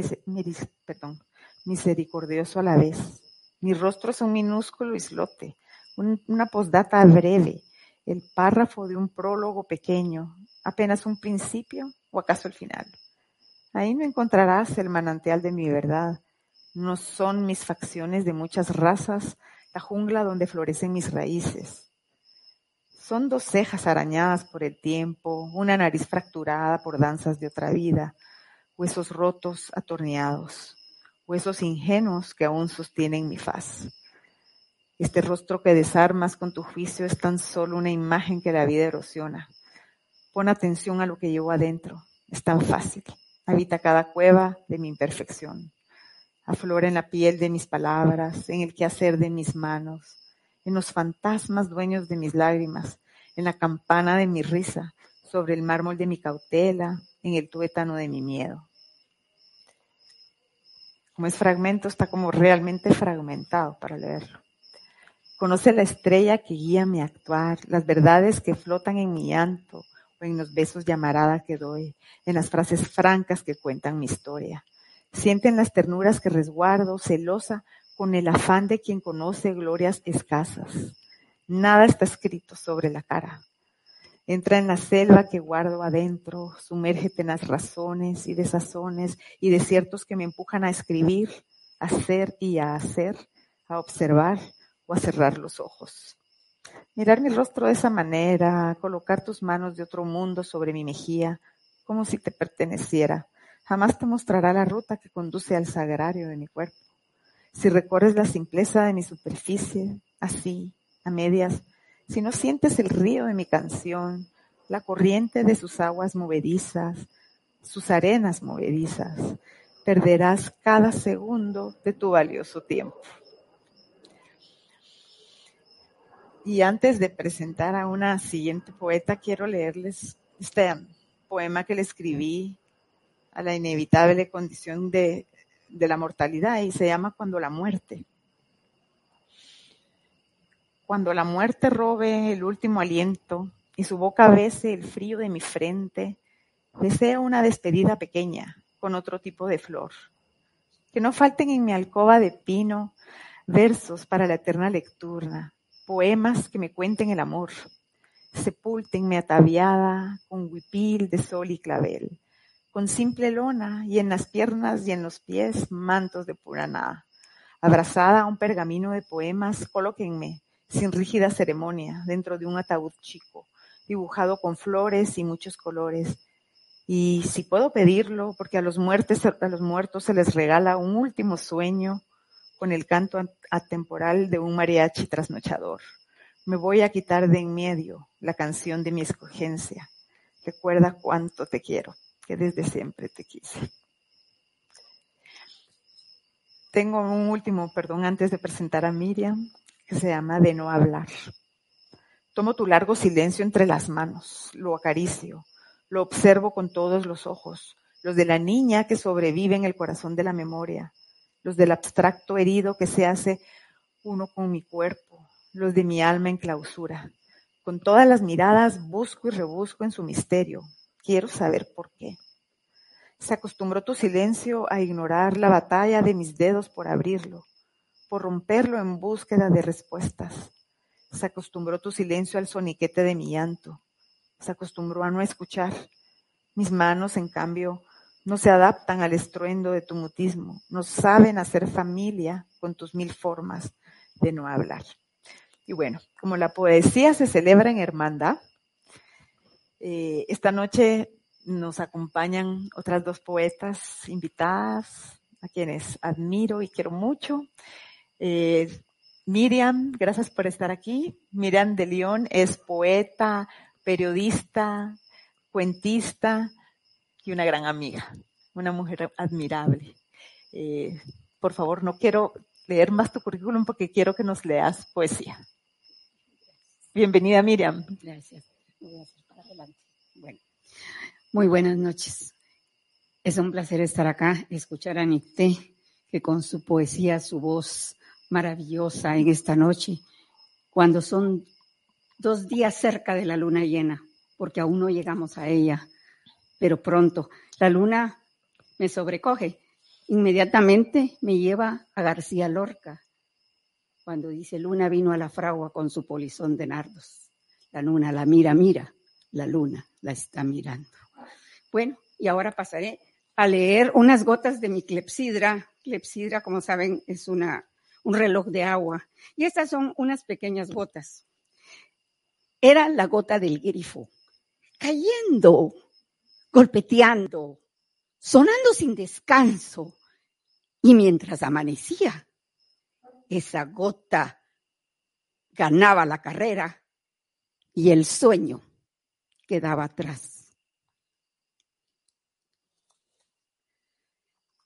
[1.66, 3.22] misericordioso a la vez.
[3.62, 5.58] Mi rostro es un minúsculo islote,
[5.96, 7.63] una postdata breve,
[8.06, 12.88] el párrafo de un prólogo pequeño, apenas un principio o acaso el final.
[13.78, 16.20] Ahí no encontrarás el manantial de mi verdad.
[16.74, 19.38] No son mis facciones de muchas razas
[19.72, 21.92] la jungla donde florecen mis raíces.
[22.88, 28.16] Son dos cejas arañadas por el tiempo, una nariz fracturada por danzas de otra vida,
[28.78, 30.76] huesos rotos, atorneados,
[31.28, 33.90] huesos ingenuos que aún sostienen mi faz.
[34.98, 38.86] Este rostro que desarmas con tu juicio es tan solo una imagen que la vida
[38.86, 39.48] erosiona.
[40.34, 42.04] Pon atención a lo que llevo adentro.
[42.28, 43.04] Es tan fácil
[43.48, 45.72] habita cada cueva de mi imperfección.
[46.46, 50.18] Aflora en la piel de mis palabras, en el quehacer de mis manos,
[50.66, 53.00] en los fantasmas dueños de mis lágrimas,
[53.36, 57.96] en la campana de mi risa, sobre el mármol de mi cautela, en el tuétano
[57.96, 58.68] de mi miedo.
[61.14, 64.40] Como es fragmento, está como realmente fragmentado para leerlo.
[65.38, 69.84] Conoce la estrella que guía mi actuar, las verdades que flotan en mi llanto
[70.20, 74.64] en los besos llamarada que doy, en las frases francas que cuentan mi historia.
[75.14, 77.64] Sienten las ternuras que resguardo, celosa
[77.96, 80.94] con el afán de quien conoce glorias escasas.
[81.48, 83.42] Nada está escrito sobre la cara.
[84.28, 90.06] Entra en la selva que guardo adentro, sumérgete en las razones y desazones y desiertos
[90.06, 91.30] que me empujan a escribir,
[91.80, 93.16] a ser y a hacer,
[93.68, 94.40] a observar
[94.86, 96.18] o a cerrar los ojos.
[96.96, 101.40] Mirar mi rostro de esa manera, colocar tus manos de otro mundo sobre mi mejilla,
[101.84, 103.28] como si te perteneciera,
[103.63, 106.76] jamás te mostrará la ruta que conduce al sagrario de mi cuerpo.
[107.54, 110.72] Si recorres la simpleza de mi superficie, así,
[111.04, 111.63] a medias,
[112.08, 114.28] si no sientes el río de mi canción,
[114.70, 117.08] la corriente de sus aguas movedizas,
[117.62, 119.18] sus arenas movedizas,
[119.86, 123.02] perderás cada segundo de tu valioso tiempo.
[126.48, 130.76] Y antes de presentar a una siguiente poeta, quiero leerles este
[131.28, 132.58] poema que le escribí
[133.34, 135.26] a la inevitable condición de,
[135.68, 138.06] la mortalidad y se llama Cuando la muerte
[140.86, 145.42] cuando la muerte robe el último aliento y su boca bese el frío de mi
[145.42, 146.16] frente,
[146.80, 149.92] deseo una despedida pequeña con otro tipo de flor.
[150.94, 152.94] Que no falten en mi alcoba de pino
[153.48, 155.54] versos para la eterna lectura,
[155.88, 157.52] poemas que me cuenten el amor.
[158.34, 162.19] Sepúltenme ataviada con huipil de sol y clavel,
[162.71, 167.06] con simple lona y en las piernas y en los pies mantos de pura nada.
[167.62, 173.47] Abrazada a un pergamino de poemas, colóquenme sin rígida ceremonia, dentro de un ataúd chico,
[173.88, 176.17] dibujado con flores y muchos colores.
[176.86, 181.38] Y si puedo pedirlo, porque a los, a los muertos se les regala un último
[181.38, 182.02] sueño
[182.58, 185.82] con el canto atemporal de un mariachi trasnochador.
[186.46, 189.89] Me voy a quitar de en medio la canción de mi escogencia.
[190.46, 193.60] Recuerda cuánto te quiero, que desde siempre te quise.
[196.72, 199.52] Tengo un último perdón antes de presentar a Miriam
[199.86, 201.08] que se llama de no hablar.
[202.34, 205.46] Tomo tu largo silencio entre las manos, lo acaricio,
[205.89, 210.15] lo observo con todos los ojos, los de la niña que sobrevive en el corazón
[210.15, 210.93] de la memoria,
[211.48, 213.40] los del abstracto herido que se hace
[214.04, 217.10] uno con mi cuerpo, los de mi alma en clausura.
[217.64, 220.62] Con todas las miradas busco y rebusco en su misterio.
[221.02, 222.18] Quiero saber por qué.
[223.18, 227.46] Se acostumbró tu silencio a ignorar la batalla de mis dedos por abrirlo
[228.10, 230.52] por romperlo en búsqueda de respuestas.
[231.12, 233.82] Se acostumbró tu silencio al soniquete de mi llanto.
[234.40, 235.74] Se acostumbró a no escuchar.
[236.56, 237.82] Mis manos, en cambio,
[238.28, 240.62] no se adaptan al estruendo de tu mutismo.
[240.70, 243.74] No saben hacer familia con tus mil formas
[244.16, 244.84] de no hablar.
[245.66, 248.36] Y bueno, como la poesía se celebra en hermandad,
[249.80, 251.10] eh, esta noche
[251.46, 257.44] nos acompañan otras dos poetas invitadas, a quienes admiro y quiero mucho.
[258.20, 258.68] Eh,
[259.26, 261.18] Miriam, gracias por estar aquí.
[261.32, 263.48] Miriam de León es poeta,
[263.86, 264.98] periodista,
[265.50, 266.52] cuentista
[267.28, 268.16] y una gran amiga,
[268.54, 269.96] una mujer admirable.
[270.54, 270.98] Eh,
[271.40, 272.34] por favor, no quiero
[272.68, 275.38] leer más tu currículum porque quiero que nos leas poesía.
[276.94, 277.86] Bienvenida, Miriam.
[278.02, 278.46] Gracias.
[280.16, 280.40] Bueno,
[281.34, 282.34] muy buenas noches.
[283.26, 285.76] Es un placer estar acá, escuchar a Nicté,
[286.10, 287.98] que con su poesía, su voz,
[288.30, 290.00] maravillosa en esta noche,
[290.70, 291.46] cuando son
[292.18, 294.02] dos días cerca de la luna llena,
[294.38, 295.88] porque aún no llegamos a ella,
[296.58, 297.30] pero pronto.
[297.60, 298.24] La luna
[298.78, 299.60] me sobrecoge,
[300.08, 303.04] inmediatamente me lleva a García Lorca,
[304.04, 307.30] cuando dice luna vino a la fragua con su polizón de nardos.
[307.72, 308.93] La luna la mira, mira,
[309.32, 310.89] la luna la está mirando.
[311.72, 313.00] Bueno, y ahora pasaré
[313.36, 315.67] a leer unas gotas de mi clepsidra.
[315.84, 317.67] Clepsidra, como saben, es una
[318.08, 319.10] un reloj de agua.
[319.36, 321.28] Y estas son unas pequeñas gotas.
[322.62, 324.10] Era la gota del grifo,
[324.80, 325.74] cayendo,
[326.58, 327.62] golpeteando,
[328.17, 329.93] sonando sin descanso.
[330.82, 332.28] Y mientras amanecía,
[333.30, 334.41] esa gota
[335.52, 336.84] ganaba la carrera
[337.74, 338.63] y el sueño
[339.48, 340.58] quedaba atrás.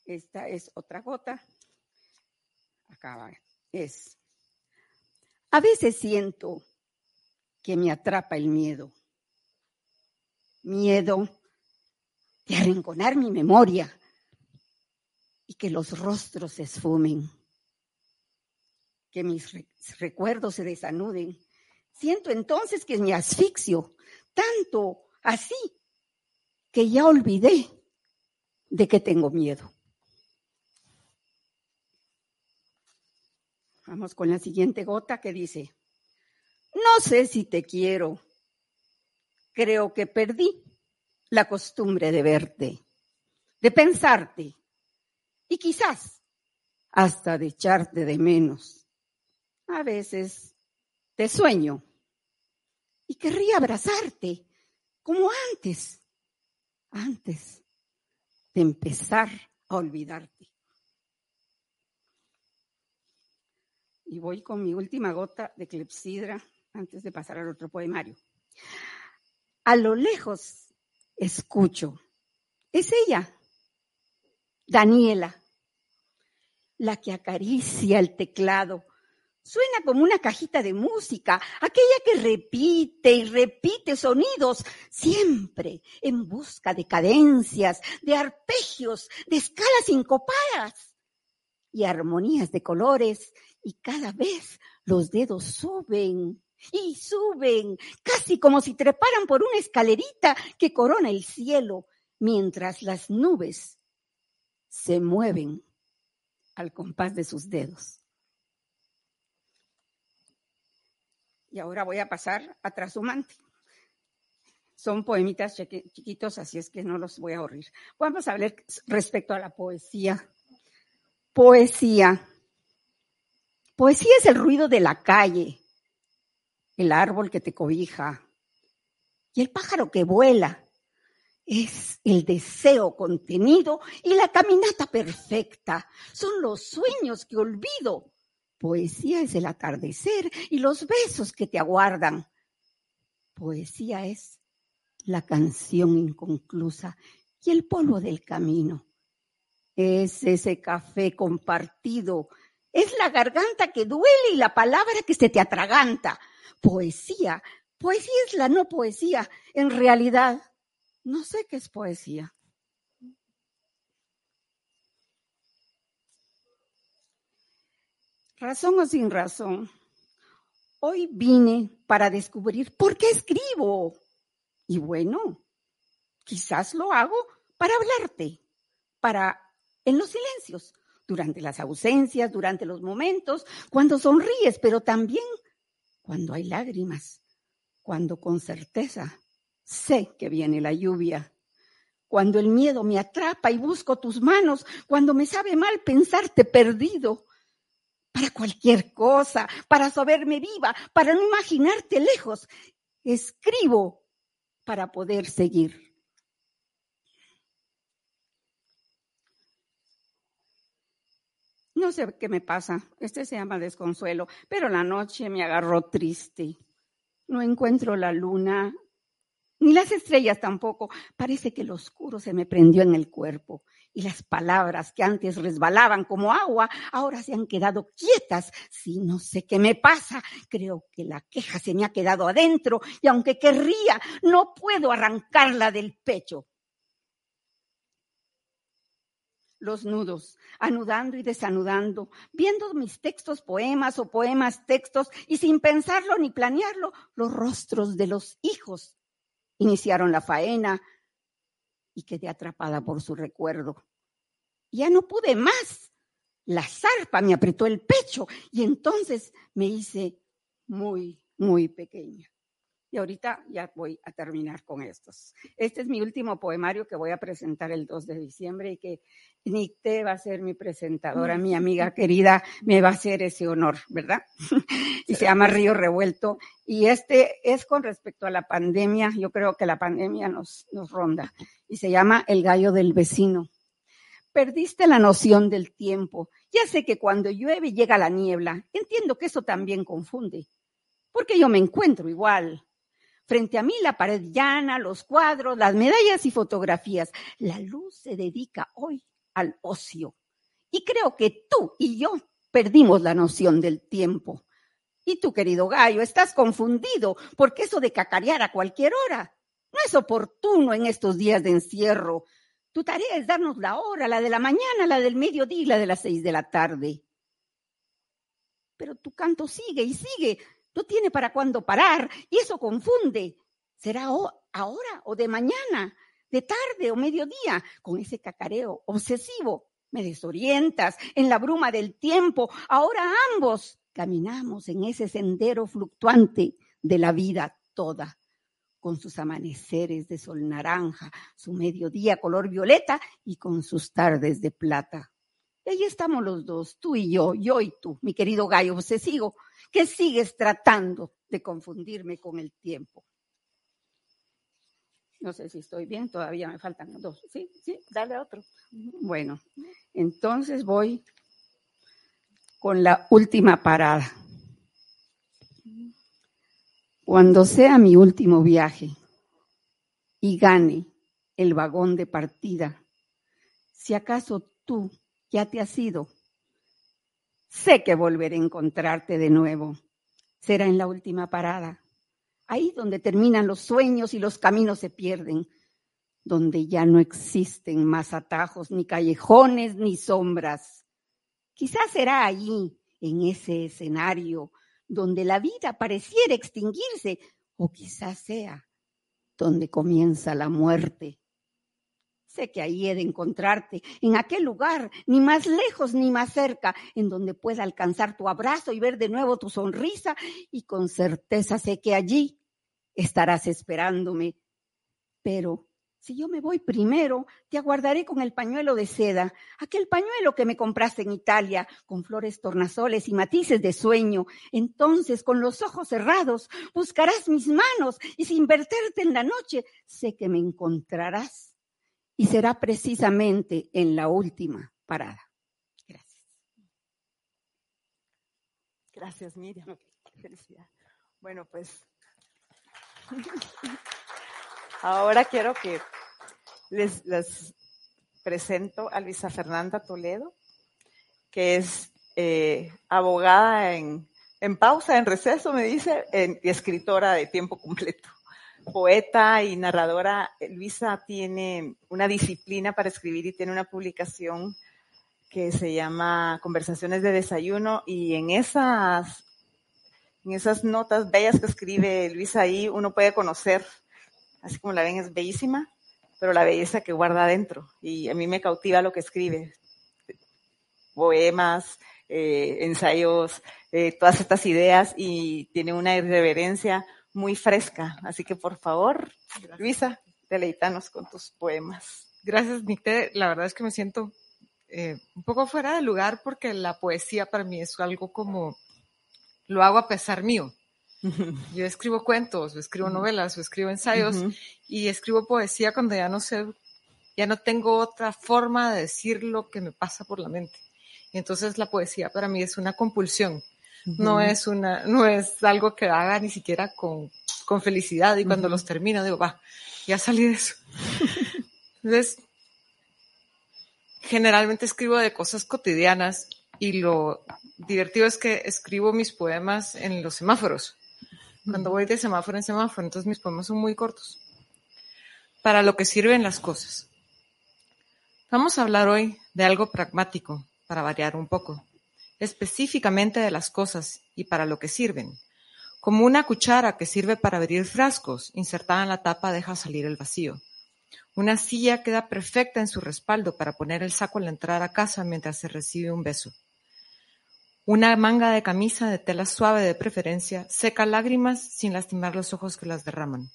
[0.06, 1.44] Esta es otra gota
[3.72, 4.18] es,
[5.50, 6.64] a veces siento
[7.62, 8.92] que me atrapa el miedo.
[10.64, 11.28] Miedo
[12.52, 13.98] de arrinconar mi memoria
[15.48, 17.30] y que los rostros se esfumen,
[19.10, 19.54] que mis
[20.00, 21.40] recuerdos se desanuden.
[21.94, 23.96] Siento entonces que me asfixio,
[24.34, 25.56] tanto así
[26.72, 27.70] que ya olvidé
[28.70, 29.72] de que tengo miedo.
[33.88, 35.74] Vamos con la siguiente gota que dice,
[36.76, 38.20] no sé si te quiero,
[39.54, 40.66] creo que perdí
[41.32, 42.86] la costumbre de verte,
[43.60, 44.56] de pensarte
[45.48, 46.22] y quizás
[46.92, 48.86] hasta de echarte de menos.
[49.68, 50.54] A veces
[51.16, 51.84] te sueño
[53.08, 54.46] y querría abrazarte
[55.02, 56.02] como antes,
[56.92, 57.64] antes
[58.54, 59.30] de empezar
[59.70, 60.52] a olvidarte.
[64.06, 68.18] Y voy con mi última gota de clepsidra antes de pasar al otro poemario.
[69.64, 70.71] A lo lejos
[71.22, 72.02] escucho.
[72.72, 73.32] Es ella,
[74.66, 75.40] Daniela,
[76.78, 78.84] la que acaricia el teclado.
[79.44, 86.74] Suena como una cajita de música, aquella que repite y repite sonidos, siempre en busca
[86.74, 90.96] de cadencias, de arpegios, de escalas sincopadas
[91.72, 98.74] y armonías de colores, y cada vez los dedos suben y suben, casi como si
[98.74, 101.88] treparan por una escalerita que corona el cielo,
[102.20, 103.80] mientras las nubes
[104.70, 105.64] se mueven
[106.56, 108.00] al compás de sus dedos.
[111.50, 113.36] Y ahora voy a pasar a Trasumante.
[114.76, 117.66] Son poemitas chiquitos, así es que no los voy a ahorrir.
[118.00, 118.56] Vamos a hablar
[118.88, 120.28] respecto a la poesía.
[121.34, 122.28] Poesía.
[123.76, 125.61] Poesía es el ruido de la calle,
[126.82, 128.28] el árbol que te cobija
[129.34, 130.68] y el pájaro que vuela.
[131.46, 135.88] Es el deseo contenido y la caminata perfecta.
[136.14, 138.14] Son los sueños que olvido.
[138.58, 142.28] Poesía es el atardecer y los besos que te aguardan.
[143.34, 144.40] Poesía es
[145.04, 146.96] la canción inconclusa
[147.44, 148.86] y el polvo del camino.
[149.76, 152.30] Es ese café compartido.
[152.72, 156.20] Es la garganta que duele y la palabra que se te atraganta
[156.60, 157.42] poesía.
[157.78, 159.30] Poesía es la no poesía.
[159.54, 160.42] En realidad,
[161.04, 162.34] no sé qué es poesía.
[168.38, 169.70] Razón o sin razón,
[170.80, 173.94] hoy vine para descubrir por qué escribo.
[174.66, 175.44] Y bueno,
[176.24, 177.16] quizás lo hago
[177.58, 178.42] para hablarte,
[179.00, 179.40] para
[179.86, 180.74] en los silencios,
[181.08, 185.24] durante las ausencias, durante los momentos, cuando sonríes, pero también
[186.12, 187.22] cuando hay lágrimas,
[187.82, 189.18] cuando con certeza
[189.64, 191.34] sé que viene la lluvia,
[192.10, 197.28] cuando el miedo me atrapa y busco tus manos, cuando me sabe mal pensarte perdido,
[198.12, 202.46] para cualquier cosa, para saberme viva, para no imaginarte lejos,
[203.06, 204.04] escribo
[204.66, 205.91] para poder seguir.
[211.82, 216.60] No sé qué me pasa, este se llama desconsuelo, pero la noche me agarró triste.
[217.28, 218.72] No encuentro la luna,
[219.60, 220.92] ni las estrellas tampoco.
[221.18, 223.64] Parece que lo oscuro se me prendió en el cuerpo
[223.94, 228.52] y las palabras que antes resbalaban como agua, ahora se han quedado quietas.
[228.70, 232.80] Si no sé qué me pasa, creo que la queja se me ha quedado adentro
[233.02, 236.46] y aunque querría, no puedo arrancarla del pecho
[239.62, 246.18] los nudos, anudando y desanudando, viendo mis textos, poemas o poemas, textos, y sin pensarlo
[246.18, 248.98] ni planearlo, los rostros de los hijos
[249.60, 250.82] iniciaron la faena
[251.94, 253.86] y quedé atrapada por su recuerdo.
[254.72, 255.94] Ya no pude más.
[256.46, 260.20] La zarpa me apretó el pecho y entonces me hice
[260.66, 262.31] muy, muy pequeña.
[262.94, 265.34] Y ahorita ya voy a terminar con estos.
[265.56, 269.00] Este es mi último poemario que voy a presentar el 2 de diciembre y que
[269.46, 273.78] Nicté va a ser mi presentadora, mi amiga querida, me va a hacer ese honor,
[273.88, 274.24] ¿verdad?
[275.08, 276.38] y se llama Río Revuelto.
[276.66, 280.92] Y este es con respecto a la pandemia, yo creo que la pandemia nos, nos
[280.92, 281.34] ronda.
[281.70, 283.48] Y se llama El gallo del vecino.
[284.34, 286.30] Perdiste la noción del tiempo.
[286.52, 288.68] Ya sé que cuando llueve llega la niebla.
[288.74, 290.48] Entiendo que eso también confunde.
[291.14, 292.66] Porque yo me encuentro igual
[293.32, 297.14] Frente a mí la pared llana, los cuadros, las medallas y fotografías.
[297.38, 300.18] La luz se dedica hoy al ocio.
[300.70, 302.12] Y creo que tú y yo
[302.52, 304.44] perdimos la noción del tiempo.
[305.06, 309.34] Y tú, querido gallo, estás confundido porque eso de cacarear a cualquier hora
[309.72, 312.26] no es oportuno en estos días de encierro.
[312.74, 315.78] Tu tarea es darnos la hora, la de la mañana, la del mediodía y la
[315.78, 317.02] de las seis de la tarde.
[318.76, 320.38] Pero tu canto sigue y sigue,
[320.76, 323.38] no tiene para cuándo parar y eso confunde.
[323.78, 324.06] ¿Será
[324.54, 325.96] ahora o de mañana,
[326.30, 327.64] de tarde o mediodía?
[327.82, 332.50] Con ese cacareo obsesivo me desorientas en la bruma del tiempo.
[332.70, 338.18] Ahora ambos caminamos en ese sendero fluctuante de la vida toda
[338.82, 344.52] con sus amaneceres de sol naranja, su mediodía color violeta y con sus tardes de
[344.52, 345.14] plata.
[345.66, 349.36] Y ahí estamos los dos, tú y yo, yo y tú, mi querido gallo obsesivo,
[349.72, 353.06] que sigues tratando de confundirme con el tiempo.
[355.20, 357.24] No sé si estoy bien, todavía me faltan dos.
[357.32, 358.44] Sí, sí, dale otro.
[359.02, 359.40] Bueno,
[359.94, 361.04] entonces voy
[362.60, 364.12] con la última parada.
[367.06, 368.90] Cuando sea mi último viaje
[370.20, 370.88] y gane
[371.38, 372.84] el vagón de partida,
[373.74, 374.92] si acaso tú
[375.32, 376.08] ya te has ido,
[377.48, 379.78] sé que volveré a encontrarte de nuevo.
[380.40, 381.84] Será en la última parada,
[382.48, 385.48] ahí donde terminan los sueños y los caminos se pierden,
[386.24, 390.86] donde ya no existen más atajos, ni callejones, ni sombras.
[391.54, 394.52] Quizás será allí, en ese escenario,
[394.88, 397.20] donde la vida pareciera extinguirse,
[397.56, 398.68] o quizás sea
[399.38, 401.21] donde comienza la muerte.
[402.34, 406.74] Sé que ahí he de encontrarte, en aquel lugar, ni más lejos ni más cerca,
[406.96, 410.16] en donde pueda alcanzar tu abrazo y ver de nuevo tu sonrisa,
[410.50, 412.40] y con certeza sé que allí
[412.96, 414.38] estarás esperándome.
[415.22, 415.68] Pero
[416.00, 420.46] si yo me voy primero, te aguardaré con el pañuelo de seda, aquel pañuelo que
[420.46, 424.26] me compraste en Italia, con flores tornasoles y matices de sueño.
[424.54, 430.16] Entonces, con los ojos cerrados, buscarás mis manos y sin verterte en la noche, sé
[430.16, 431.51] que me encontrarás.
[432.22, 435.20] Y será precisamente en la última parada.
[435.88, 436.22] Gracias.
[438.94, 439.76] Gracias, Miriam.
[440.22, 440.70] Felicidad.
[441.20, 441.82] Bueno, pues
[444.84, 445.82] Ahora quiero que
[446.70, 447.02] les,
[448.24, 450.36] presento a Luisa Fernanda Toledo,
[451.32, 454.08] que es eh, abogada en,
[454.60, 458.10] pausa, en receso, me dice, y escritora de tiempo completo.
[458.66, 464.56] Poeta y narradora, Luisa tiene una disciplina para escribir y tiene una publicación
[465.30, 469.24] que se llama Conversaciones de Desayuno y en esas,
[470.26, 473.66] en esas notas bellas que escribe Luisa ahí uno puede conocer
[474.42, 475.70] así como la ven, es bellísima,
[476.20, 477.68] pero la belleza que guarda adentro.
[477.82, 479.54] Y a mí me cautiva lo que escribe.
[480.94, 483.42] Poemas, eh, ensayos,
[483.72, 487.98] eh, todas estas ideas y tiene una irreverencia muy fresca.
[488.04, 489.12] Así que por favor,
[489.58, 492.08] Luisa, deleítanos con tus poemas.
[492.24, 493.12] Gracias, Nicte.
[493.14, 494.12] La verdad es que me siento
[494.68, 498.58] eh, un poco fuera de lugar porque la poesía para mí es algo como,
[499.48, 500.54] lo hago a pesar mío.
[501.56, 504.18] Yo escribo cuentos, o escribo novelas, o escribo ensayos,
[504.68, 506.46] y escribo poesía cuando ya no sé,
[507.18, 510.58] ya no tengo otra forma de decir lo que me pasa por la mente.
[511.12, 513.44] Y entonces la poesía para mí es una compulsión.
[513.86, 517.12] No es una, no es algo que haga ni siquiera con,
[517.46, 518.18] con felicidad.
[518.18, 519.40] Y cuando los termino digo, va,
[519.88, 520.56] ya salí de eso.
[521.84, 522.18] entonces,
[524.02, 526.28] generalmente escribo de cosas cotidianas
[526.60, 527.24] y lo
[527.58, 530.78] divertido es que escribo mis poemas en los semáforos
[531.46, 534.20] cuando voy de semáforo en semáforo, entonces mis poemas son muy cortos.
[535.42, 536.88] Para lo que sirven las cosas.
[538.30, 541.66] Vamos a hablar hoy de algo pragmático, para variar un poco,
[542.22, 545.18] específicamente de las cosas y para lo que sirven.
[545.80, 549.98] Como una cuchara que sirve para abrir frascos, insertada en la tapa deja salir el
[549.98, 550.40] vacío.
[551.16, 555.04] Una silla queda perfecta en su respaldo para poner el saco al entrar a casa
[555.04, 556.32] mientras se recibe un beso.
[557.66, 562.56] Una manga de camisa de tela suave de preferencia seca lágrimas sin lastimar los ojos
[562.56, 563.32] que las derraman.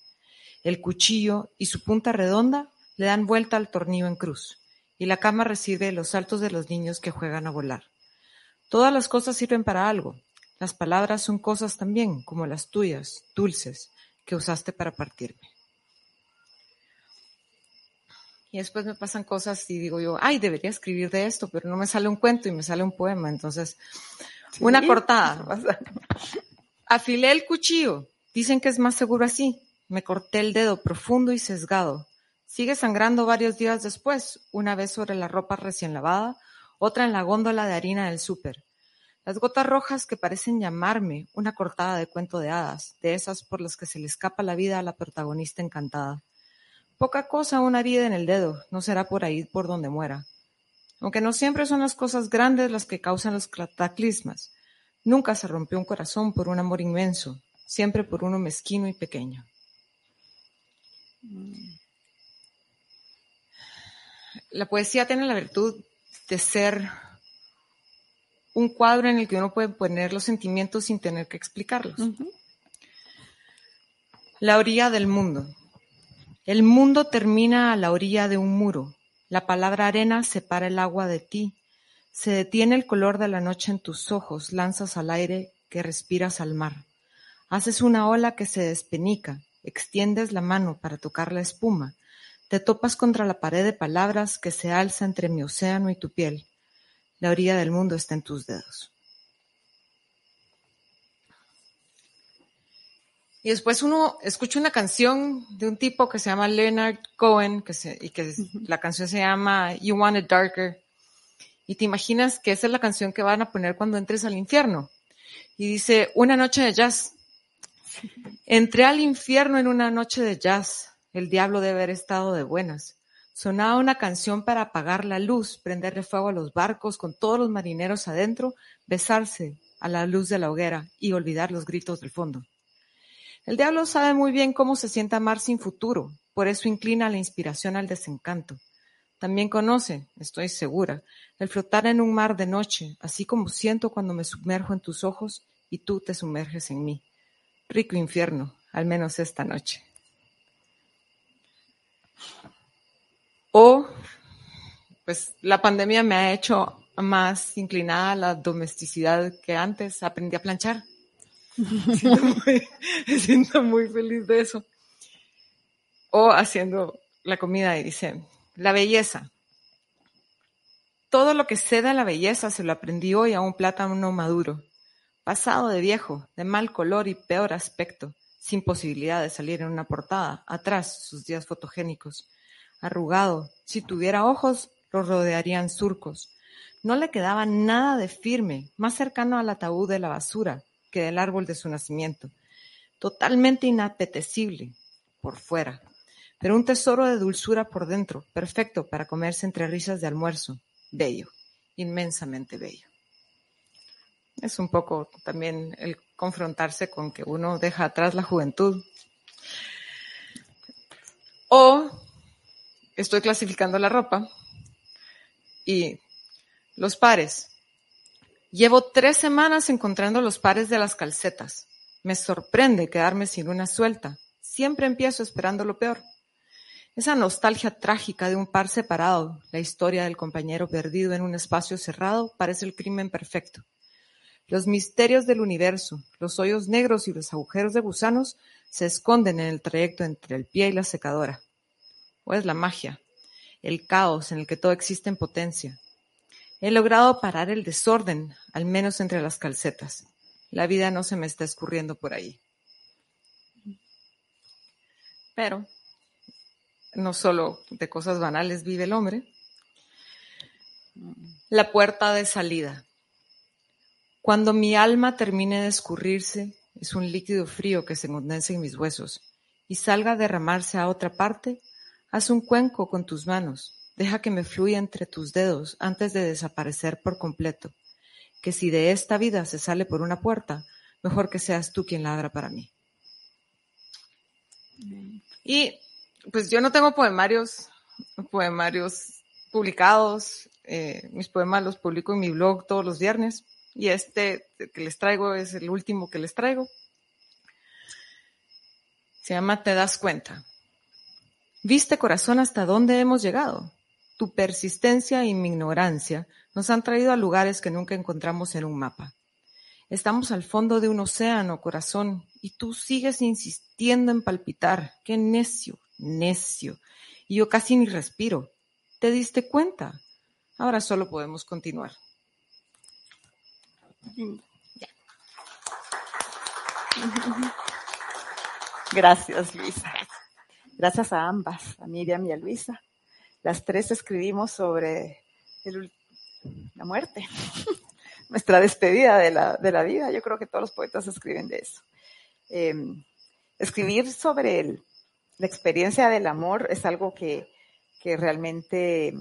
[0.62, 4.60] El cuchillo y su punta redonda le dan vuelta al tornillo en cruz,
[4.96, 7.82] y la cama recibe los saltos de los niños que juegan a volar.
[8.68, 10.16] Todas las cosas sirven para algo.
[10.58, 13.90] Las palabras son cosas también, como las tuyas, dulces,
[14.24, 15.48] que usaste para partirme.
[18.50, 21.76] Y después me pasan cosas y digo yo, ay, debería escribir de esto, pero no
[21.76, 23.28] me sale un cuento y me sale un poema.
[23.28, 23.76] Entonces,
[24.60, 25.44] una cortada.
[26.86, 28.08] Afilé el cuchillo.
[28.32, 29.60] Dicen que es más seguro así.
[29.88, 32.06] Me corté el dedo profundo y sesgado.
[32.46, 36.38] Sigue sangrando varios días después, una vez sobre la ropa recién lavada,
[36.78, 38.64] otra en la góndola de harina del súper.
[39.24, 43.60] Las gotas rojas que parecen llamarme una cortada de cuento de hadas, de esas por
[43.60, 46.22] las que se le escapa la vida a la protagonista encantada.
[46.96, 50.26] Poca cosa una herida en el dedo, no será por ahí por donde muera.
[51.00, 54.52] Aunque no siempre son las cosas grandes las que causan los cataclismas.
[55.04, 59.44] Nunca se rompió un corazón por un amor inmenso, siempre por uno mezquino y pequeño.
[64.50, 65.82] La poesía tiene la virtud
[66.28, 66.90] de ser
[68.54, 71.96] un cuadro en el que uno puede poner los sentimientos sin tener que explicarlos.
[74.40, 75.46] La orilla del mundo.
[76.44, 78.94] El mundo termina a la orilla de un muro.
[79.28, 81.54] La palabra arena separa el agua de ti.
[82.12, 86.40] Se detiene el color de la noche en tus ojos, lanzas al aire que respiras
[86.40, 86.86] al mar.
[87.48, 91.94] Haces una ola que se despenica, extiendes la mano para tocar la espuma,
[92.48, 96.10] te topas contra la pared de palabras que se alza entre mi océano y tu
[96.10, 96.46] piel.
[97.18, 98.92] La orilla del mundo está en tus dedos.
[103.46, 107.74] Y después uno escucha una canción de un tipo que se llama Leonard Cohen, que
[107.74, 110.82] se, y que la canción se llama You Want It Darker.
[111.64, 114.36] Y te imaginas que esa es la canción que van a poner cuando entres al
[114.36, 114.90] infierno.
[115.56, 117.12] Y dice, una noche de jazz.
[118.46, 120.95] Entré al infierno en una noche de jazz.
[121.16, 122.98] El diablo debe haber estado de buenas.
[123.32, 127.48] Sonaba una canción para apagar la luz, prenderle fuego a los barcos con todos los
[127.48, 128.54] marineros adentro,
[128.86, 132.42] besarse a la luz de la hoguera y olvidar los gritos del fondo.
[133.46, 137.16] El diablo sabe muy bien cómo se siente amar sin futuro, por eso inclina la
[137.16, 138.58] inspiración al desencanto.
[139.18, 141.02] También conoce, estoy segura,
[141.38, 145.02] el flotar en un mar de noche, así como siento cuando me sumerjo en tus
[145.02, 147.02] ojos y tú te sumerges en mí.
[147.70, 149.82] Rico infierno, al menos esta noche.
[153.52, 153.88] O,
[155.04, 160.02] pues la pandemia me ha hecho más inclinada a la domesticidad que antes.
[160.02, 160.82] Aprendí a planchar.
[161.56, 162.68] Me siento, muy,
[163.06, 164.64] me siento muy feliz de eso.
[166.10, 168.22] O haciendo la comida y dice,
[168.54, 169.30] la belleza.
[171.08, 174.62] Todo lo que ceda la belleza se lo aprendí hoy a un plátano maduro,
[175.24, 178.12] pasado de viejo, de mal color y peor aspecto,
[178.46, 182.30] sin posibilidad de salir en una portada, atrás sus días fotogénicos.
[182.80, 186.30] Arrugado, si tuviera ojos, los rodearían surcos.
[186.84, 191.18] No le quedaba nada de firme, más cercano al ataúd de la basura, que del
[191.18, 192.30] árbol de su nacimiento.
[193.00, 194.70] Totalmente inapetecible
[195.20, 195.82] por fuera,
[196.38, 200.60] pero un tesoro de dulzura por dentro, perfecto para comerse entre risas de almuerzo.
[200.92, 201.30] Bello,
[201.74, 202.86] inmensamente bello.
[204.42, 208.84] Es un poco también el confrontarse con que uno deja atrás la juventud.
[211.48, 211.90] O
[212.96, 214.28] estoy clasificando la ropa
[215.64, 215.98] y
[216.76, 217.48] los pares.
[218.50, 221.66] Llevo tres semanas encontrando los pares de las calcetas.
[222.02, 224.18] Me sorprende quedarme sin una suelta.
[224.40, 226.02] Siempre empiezo esperando lo peor.
[226.94, 231.76] Esa nostalgia trágica de un par separado, la historia del compañero perdido en un espacio
[231.76, 233.62] cerrado, parece el crimen perfecto.
[234.48, 238.36] Los misterios del universo, los hoyos negros y los agujeros de gusanos
[238.70, 241.42] se esconden en el trayecto entre el pie y la secadora.
[242.24, 243.00] O es la magia,
[243.62, 245.80] el caos en el que todo existe en potencia,
[246.60, 250.06] He logrado parar el desorden, al menos entre las calcetas.
[250.50, 252.40] La vida no se me está escurriendo por ahí.
[255.34, 255.66] Pero
[256.94, 259.30] no solo de cosas banales vive el hombre.
[261.50, 262.85] La puerta de salida.
[264.26, 268.76] Cuando mi alma termine de escurrirse, es un líquido frío que se condensa en mis
[268.76, 269.20] huesos
[269.68, 271.60] y salga a derramarse a otra parte,
[272.10, 276.24] haz un cuenco con tus manos Deja que me fluya entre tus dedos antes de
[276.24, 277.70] desaparecer por completo,
[278.42, 280.66] que si de esta vida se sale por una puerta,
[281.04, 282.68] mejor que seas tú quien la abra para mí.
[285.44, 285.78] Y
[286.32, 287.68] pues yo no tengo poemarios,
[288.32, 289.22] poemarios
[289.52, 293.44] publicados, eh, mis poemas los publico en mi blog todos los viernes
[293.76, 296.68] y este que les traigo es el último que les traigo.
[299.22, 300.44] Se llama Te das cuenta.
[301.62, 303.72] ¿Viste corazón hasta dónde hemos llegado?
[304.16, 308.78] Tu persistencia y mi ignorancia nos han traído a lugares que nunca encontramos en un
[308.78, 309.14] mapa.
[309.90, 314.94] Estamos al fondo de un océano, corazón, y tú sigues insistiendo en palpitar.
[315.04, 316.78] Qué necio, necio.
[317.28, 318.52] Y yo casi ni respiro.
[319.00, 320.00] ¿Te diste cuenta?
[320.56, 321.92] Ahora solo podemos continuar.
[328.92, 329.92] Gracias, Luisa.
[330.78, 332.80] Gracias a ambas, a Miriam y a Luisa
[333.46, 335.20] las tres escribimos sobre
[336.74, 337.24] la muerte,
[338.28, 340.10] nuestra despedida de la, de la, vida.
[340.10, 341.80] Yo creo que todos los poetas escriben de eso.
[342.48, 343.04] Em,
[343.56, 344.84] escribir sobre el,
[345.38, 347.48] la experiencia del amor es algo que,
[348.00, 349.14] que realmente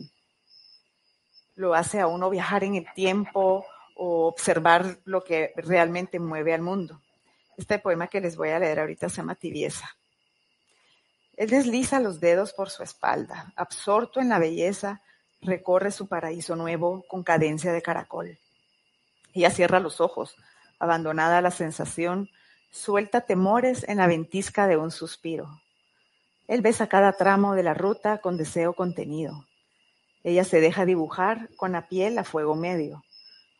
[1.54, 3.64] lo hace a uno viajar en el tiempo
[3.96, 7.02] o observar lo que realmente mueve al mundo.
[7.58, 9.96] Este poema que les voy a leer ahorita se llama Tibieza.
[11.38, 15.02] Él desliza los dedos por su espalda, absorto en la belleza,
[15.42, 18.38] recorre su paraíso nuevo con cadencia de caracol.
[19.34, 20.36] Ella cierra los ojos,
[20.80, 22.30] abandonada la sensación,
[22.72, 25.62] suelta temores en la ventisca de un suspiro.
[26.48, 29.46] Él besa cada tramo de la ruta con deseo contenido.
[30.24, 33.05] Ella se deja dibujar con la piel a fuego medio.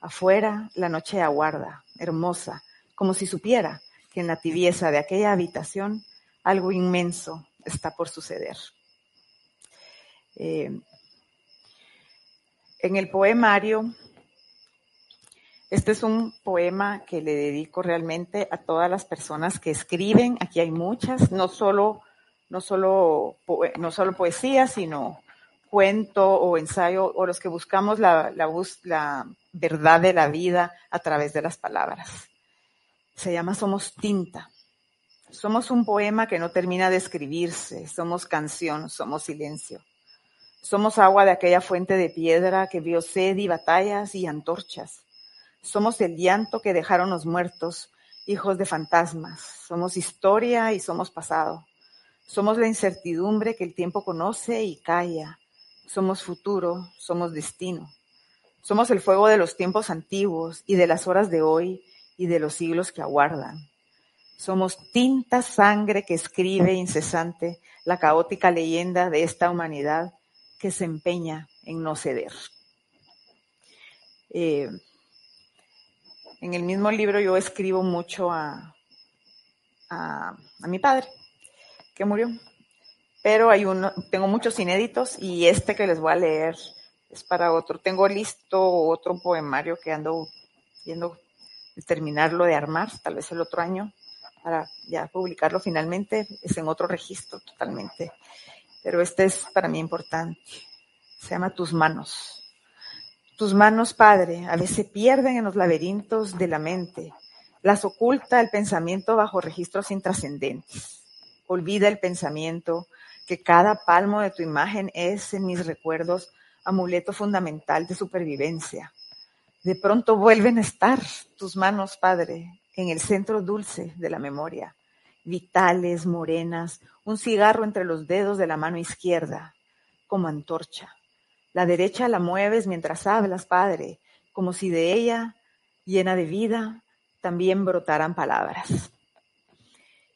[0.06, 2.62] Afuera la noche aguarda, hermosa,
[2.94, 3.82] como si supiera
[4.14, 6.06] que en la tibieza de aquella habitación
[6.44, 8.56] algo inmenso está por suceder.
[10.36, 10.80] Eh,
[12.82, 13.96] en el poemario,
[15.72, 20.38] este es un poema que le dedico realmente a todas las personas que escriben.
[20.40, 22.04] Aquí hay muchas, no solo,
[22.50, 23.38] no solo,
[23.80, 25.24] no solo poesía, sino
[25.72, 28.32] cuento o ensayo, o los que buscamos la,
[29.56, 32.10] verdad de la vida a través de las palabras.
[33.16, 34.52] Se llama Somos Tinta.
[35.30, 39.82] Somos un poema que no termina de escribirse, somos canción, somos silencio.
[40.62, 45.04] Somos agua de aquella fuente de piedra que vio sed y batallas y antorchas.
[45.62, 47.92] Somos el llanto que dejaron los muertos,
[48.26, 49.42] hijos de fantasmas.
[49.68, 51.66] Somos historia y somos pasado.
[52.28, 55.40] Somos la incertidumbre que el tiempo conoce y calla.
[55.88, 57.90] Somos futuro, somos destino.
[58.66, 61.84] Somos el fuego de los tiempos antiguos y de las horas de hoy
[62.18, 63.70] y de los siglos que aguardan.
[64.38, 70.16] Somos tinta sangre que escribe incesante la caótica leyenda de esta humanidad
[70.58, 72.32] que se empeña en no ceder.
[74.32, 74.72] Eh,
[76.42, 78.76] en el mismo libro yo escribo mucho a,
[79.92, 81.08] a, mi padre,
[81.94, 82.30] que murió.
[83.22, 86.56] Pero hay uno, tengo muchos inéditos y este que les voy a leer
[87.16, 87.80] es para otro.
[87.80, 90.28] Tengo listo otro poemario que ando
[90.86, 91.18] viendo
[91.86, 93.92] terminarlo de armar, tal vez el otro año,
[94.44, 96.28] para ya publicarlo finalmente.
[96.42, 98.12] Es en otro registro totalmente.
[98.84, 100.40] Pero este es para mí importante.
[101.20, 102.44] Se llama Tus manos.
[103.38, 107.14] Tus manos, Padre, a veces pierden en los laberintos de la mente.
[107.62, 111.04] Las oculta el pensamiento bajo registros intrascendentes.
[111.48, 112.88] Olvida el pensamiento
[113.26, 116.32] que cada palmo de tu imagen es en mis recuerdos
[116.66, 118.92] amuleto fundamental de supervivencia.
[119.64, 121.00] De pronto vuelven a estar
[121.38, 124.76] tus manos, Padre, en el centro dulce de la memoria,
[125.24, 129.56] vitales, morenas, un cigarro entre los dedos de la mano izquierda,
[130.08, 130.94] como antorcha.
[131.54, 134.00] La derecha la mueves mientras hablas, Padre,
[134.34, 135.36] como si de ella,
[135.86, 136.84] llena de vida,
[137.22, 138.92] también brotaran palabras.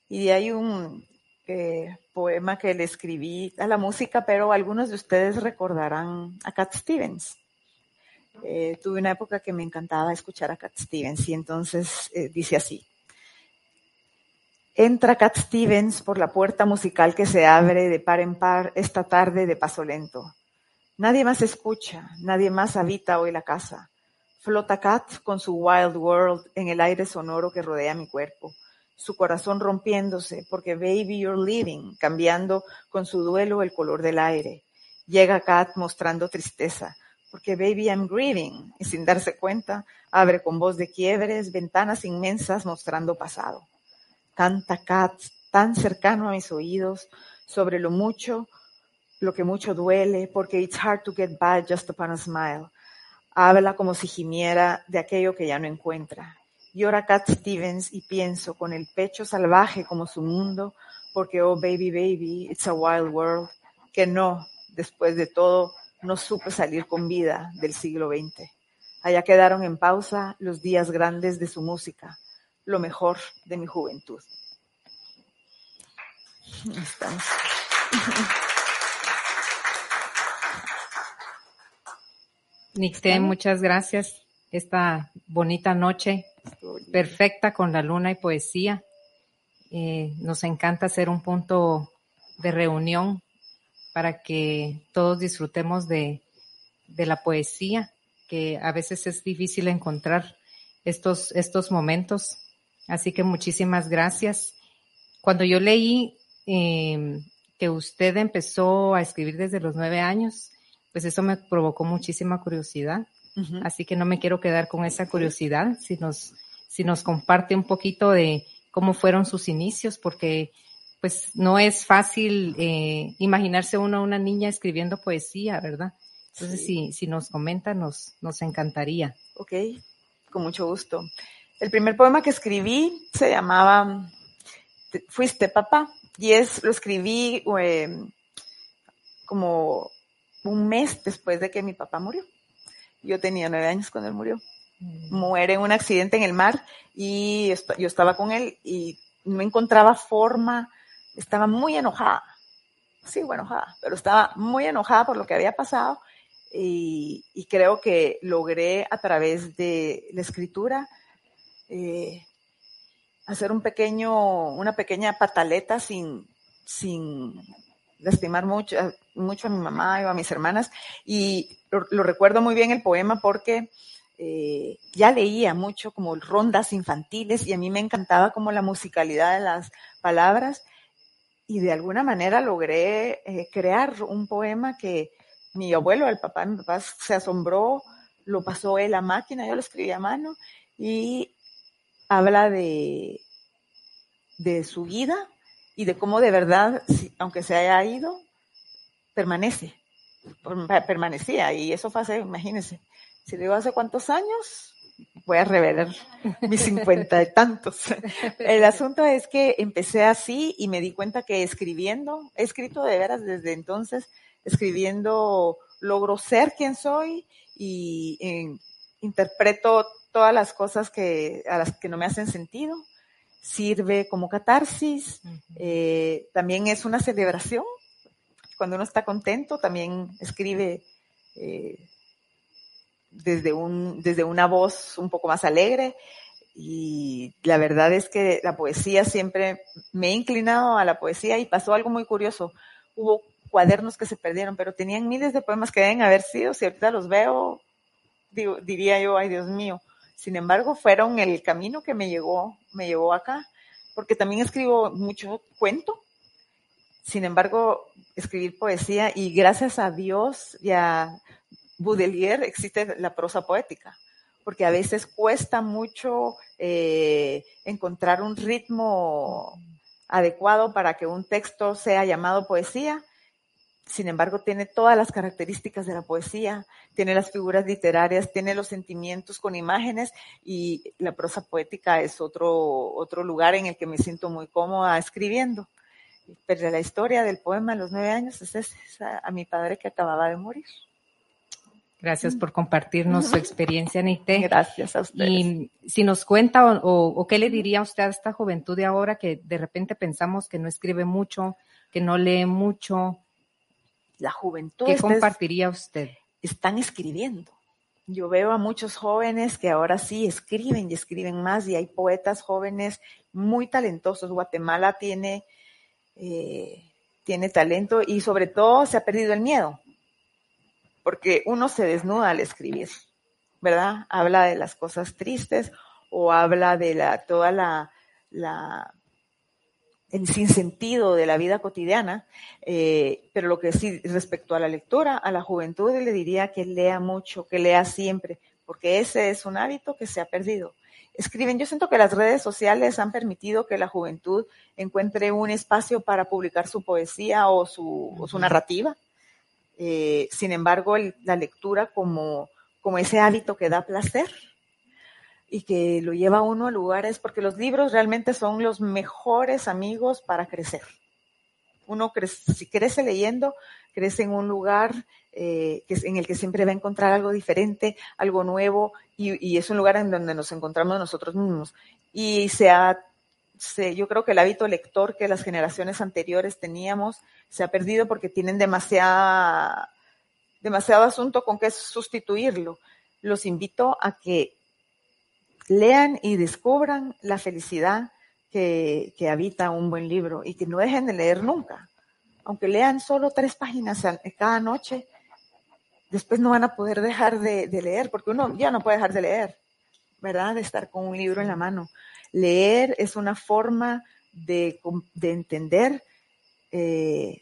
[0.10, 1.08] Y hay un
[1.50, 6.76] eh, poema que le escribí a la música, pero algunos de ustedes recordarán a Cat
[6.76, 7.38] Stevens.
[8.44, 12.56] Eh, tuve una época que me encantaba escuchar a Cat Stevens y entonces eh, dice
[12.56, 12.86] así.
[14.76, 19.04] Entra Cat Stevens por la puerta musical que se abre de par en par esta
[19.04, 20.36] tarde de paso lento.
[20.98, 23.90] Nadie más escucha, nadie más habita hoy la casa.
[24.42, 28.54] Flota Cat con su Wild World en el aire sonoro que rodea mi cuerpo,
[29.00, 34.66] su corazón rompiéndose porque Baby You're Leaving, cambiando con su duelo el color del aire.
[35.08, 36.98] Llega Cat mostrando tristeza,
[37.32, 42.66] porque Baby I'm Grieving, y sin darse cuenta, abre con voz de quiebres ventanas inmensas
[42.66, 43.70] mostrando pasado.
[44.36, 45.14] Canta Cat
[45.50, 47.08] tan cercano a mis oídos
[47.48, 48.50] sobre lo mucho
[49.22, 52.70] lo que mucho duele, porque it's hard to get by just upon a smile.
[53.34, 56.39] Habla como si gimiera de aquello que ya no encuentra.
[56.74, 60.74] Llora Cat Stevens y pienso con el pecho salvaje como su mundo,
[61.14, 63.50] porque oh baby baby, it's a wild world,
[63.92, 68.50] que no, después de todo, no supe salir con vida del siglo XX.
[69.02, 72.20] Allá quedaron en pausa los días grandes de su música,
[72.66, 74.22] lo mejor de mi juventud.
[76.76, 77.24] Estamos.
[82.76, 84.26] Nixte, muchas gracias.
[84.52, 86.26] Esta bonita noche,
[86.92, 88.84] perfecta con la luna y poesía.
[89.72, 91.92] Eh, nos encanta ser un punto
[92.40, 93.22] de reunión
[93.94, 96.22] para que todos disfrutemos de,
[96.88, 97.92] de la poesía,
[98.28, 100.38] que a veces es difícil encontrar
[100.86, 102.38] estos, estos momentos.
[102.88, 104.54] Así que muchísimas gracias.
[105.22, 106.18] Cuando yo leí
[106.48, 107.22] eh,
[107.58, 110.52] que usted empezó a escribir desde los nueve años,
[110.92, 113.06] pues eso me provocó muchísima curiosidad.
[113.64, 116.34] Así que no me quiero quedar con esa curiosidad, si nos,
[116.68, 120.52] si nos comparte un poquito de cómo fueron sus inicios, porque
[121.02, 125.94] pues no es fácil eh, imaginarse uno una niña escribiendo poesía, ¿verdad?
[126.34, 129.16] Entonces, si, si nos comenta, nos, nos encantaría.
[129.36, 129.54] Ok,
[130.30, 131.04] con mucho gusto.
[131.60, 134.10] El primer poema que escribí se llamaba
[135.10, 137.90] Fuiste papá y es, lo escribí eh,
[139.26, 139.92] como
[140.44, 142.24] un mes después de que mi papá murió.
[143.02, 144.38] Yo tenía nueve años cuando él murió.
[144.80, 145.16] Mm.
[145.16, 149.96] Muere en un accidente en el mar y yo estaba con él y no encontraba
[149.96, 150.70] forma,
[151.16, 152.24] estaba muy enojada.
[153.06, 156.00] Sí, bueno, enojada, pero estaba muy enojada por lo que había pasado
[156.52, 160.88] y, creo que logré a través de la escritura
[161.68, 162.26] eh,
[163.28, 166.28] hacer un pequeño, una pequeña pataleta sin,
[166.66, 167.34] sin
[168.00, 168.78] lastimar mucho,
[169.16, 170.72] mucho a mi mamá o a mis hermanas.
[171.06, 173.70] Y lo, recuerdo muy bien el poema porque
[174.18, 179.38] eh, ya leía mucho como rondas infantiles y a mí me encantaba como la musicalidad
[179.38, 179.72] de las
[180.02, 180.64] palabras
[181.48, 185.12] y de alguna manera logré eh, crear un poema que
[185.54, 187.82] mi abuelo, el papá mi papá se asombró,
[188.26, 190.36] lo pasó él a máquina, yo lo escribí a mano
[190.78, 191.36] y
[192.08, 193.22] habla de,
[194.38, 195.28] de su vida
[195.80, 196.84] y de cómo de verdad,
[197.20, 198.20] aunque se haya ido,
[199.14, 199.74] permanece,
[200.86, 202.82] permanecía y eso fue hace, imagínense,
[203.26, 204.76] si digo hace cuántos años,
[205.26, 205.88] voy a revelar
[206.42, 207.86] mis cincuenta y tantos.
[208.40, 213.00] El asunto es que empecé así y me di cuenta que escribiendo, he escrito de
[213.00, 214.10] veras desde entonces,
[214.44, 217.26] escribiendo logro ser quien soy
[217.56, 218.60] y eh,
[219.00, 222.76] interpreto todas las cosas que, a las que no me hacen sentido.
[223.42, 225.22] Sirve como catarsis,
[225.56, 227.64] eh, también es una celebración.
[228.58, 230.84] Cuando uno está contento, también escribe
[231.36, 231.90] eh,
[233.10, 235.96] desde, un, desde una voz un poco más alegre
[236.62, 239.64] y la verdad es que la poesía siempre
[239.94, 242.52] me he inclinado a la poesía y pasó algo muy curioso.
[242.96, 246.66] Hubo cuadernos que se perdieron, pero tenían miles de poemas que deben haber sido, si
[246.66, 247.62] ahorita los veo,
[248.32, 249.82] diría yo, ay Dios mío.
[250.20, 253.48] Sin embargo, fueron el camino que me llegó, me llevó acá,
[253.96, 256.04] porque también escribo mucho cuento.
[257.04, 257.86] Sin embargo,
[258.18, 261.22] escribir poesía y gracias a Dios y a
[261.78, 263.96] Baudelaire existe la prosa poética,
[264.44, 269.54] porque a veces cuesta mucho eh, encontrar un ritmo
[270.10, 273.06] adecuado para que un texto sea llamado poesía.
[273.90, 278.68] Sin embargo, tiene todas las características de la poesía, tiene las figuras literarias, tiene los
[278.68, 280.14] sentimientos con imágenes
[280.44, 284.98] y la prosa poética es otro, otro lugar en el que me siento muy cómoda
[284.98, 285.68] escribiendo.
[286.46, 290.30] Pero la historia del poema de los nueve años es a mi padre que acababa
[290.30, 290.66] de morir.
[292.02, 294.40] Gracias por compartirnos su experiencia, Nite.
[294.40, 295.30] Gracias a ustedes.
[295.30, 299.42] Y si nos cuenta o, qué le diría usted a esta juventud de ahora que
[299.44, 301.58] de repente pensamos que no escribe mucho,
[301.92, 303.20] que no lee mucho.
[304.20, 304.86] La juventud.
[304.86, 306.10] ¿Qué compartiría usted?
[306.42, 307.52] Están escribiendo.
[308.06, 312.42] Yo veo a muchos jóvenes que ahora sí escriben y escriben más y hay poetas
[312.42, 313.02] jóvenes
[313.34, 314.32] muy talentosos.
[314.32, 315.46] Guatemala tiene,
[316.16, 316.84] eh,
[317.24, 319.80] tiene talento y sobre todo se ha perdido el miedo
[321.10, 322.88] porque uno se desnuda al escribir,
[323.62, 324.06] ¿verdad?
[324.10, 325.72] Habla de las cosas tristes
[326.12, 327.92] o habla de la, toda la,
[328.30, 328.94] la
[330.12, 332.26] el sinsentido de la vida cotidiana,
[332.62, 336.66] eh, pero lo que sí respecto a la lectura, a la juventud le diría que
[336.66, 340.74] lea mucho, que lea siempre, porque ese es un hábito que se ha perdido.
[341.14, 344.46] Escriben, yo siento que las redes sociales han permitido que la juventud
[344.78, 348.96] encuentre un espacio para publicar su poesía o su, o su narrativa,
[349.78, 352.50] eh, sin embargo, la lectura como,
[352.82, 354.30] como ese hábito que da placer
[355.50, 359.68] y que lo lleva a uno a lugares, porque los libros realmente son los mejores
[359.68, 360.82] amigos para crecer.
[361.88, 363.56] Uno crece, si crece leyendo,
[363.94, 364.94] crece en un lugar
[365.32, 369.58] eh, que, en el que siempre va a encontrar algo diferente, algo nuevo, y, y,
[369.58, 371.74] es un lugar en donde nos encontramos nosotros mismos.
[372.14, 373.00] Y se ha
[373.96, 377.18] yo creo que el hábito lector que las generaciones anteriores teníamos
[377.50, 379.92] se ha perdido porque tienen demasiada,
[380.62, 382.80] demasiado asunto con que sustituirlo.
[383.22, 384.56] Los invito a que
[385.70, 388.12] lean y descubran la felicidad
[388.52, 391.90] que, habita un buen libro y que no dejen de leer nunca.
[392.44, 394.06] Aunque lean solo tres páginas
[394.38, 395.08] cada noche,
[396.10, 399.14] después no van a poder dejar de, de leer, porque uno ya no puede dejar
[399.14, 399.58] de leer,
[400.20, 400.56] ¿verdad?
[400.56, 401.90] De estar con un libro en la mano.
[402.32, 404.04] Leer es una forma
[404.34, 404.80] de,
[405.22, 406.04] entender
[406.72, 407.42] eh,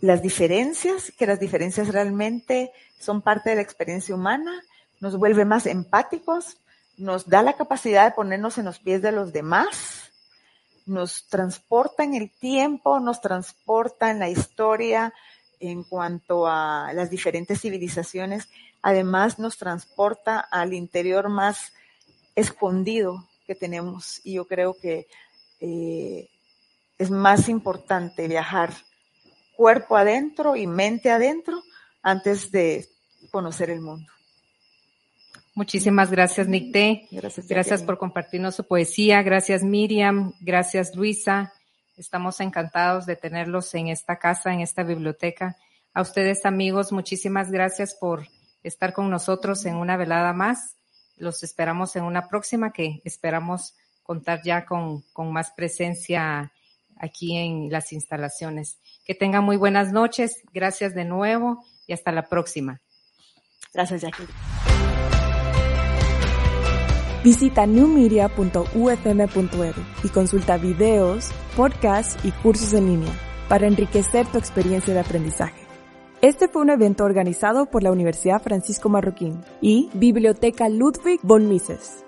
[0.00, 4.62] las diferencias, que las diferencias realmente son parte de la experiencia humana,
[5.00, 6.58] nos vuelve más empáticos,
[6.96, 10.12] nos da la capacidad de ponernos en los pies de los demás,
[10.86, 15.14] nos transporta en el tiempo, nos transporta en la historia
[15.60, 18.48] en cuanto a las diferentes civilizaciones,
[18.82, 21.72] además nos transporta al interior más
[22.34, 25.06] escondido que tenemos y yo creo que
[25.60, 26.28] eh,
[26.98, 28.72] es más importante viajar
[29.56, 31.62] cuerpo adentro y mente adentro
[32.02, 32.88] antes de
[33.30, 34.12] conocer el mundo.
[35.54, 37.06] Muchísimas gracias, Nicté.
[37.12, 39.22] Gracias, gracias por compartirnos su poesía.
[39.22, 40.32] Gracias, Miriam.
[40.40, 41.52] Gracias, Luisa.
[41.96, 45.56] Estamos encantados de tenerlos en esta casa, en esta biblioteca.
[45.92, 48.26] A ustedes, amigos, muchísimas gracias por
[48.64, 50.76] estar con nosotros en una velada más.
[51.16, 56.52] Los esperamos en una próxima que esperamos contar ya con, con más presencia
[56.96, 58.80] aquí en las instalaciones.
[59.04, 60.42] Que tengan muy buenas noches.
[60.52, 62.80] Gracias de nuevo y hasta la próxima.
[63.72, 64.26] Gracias, Jackie.
[67.24, 73.12] Visita newmedia.ufm.edu y consulta videos, podcasts y cursos en línea
[73.48, 75.62] para enriquecer tu experiencia de aprendizaje.
[76.20, 82.04] Este fue un evento organizado por la Universidad Francisco Marroquín y Biblioteca Ludwig von Mises.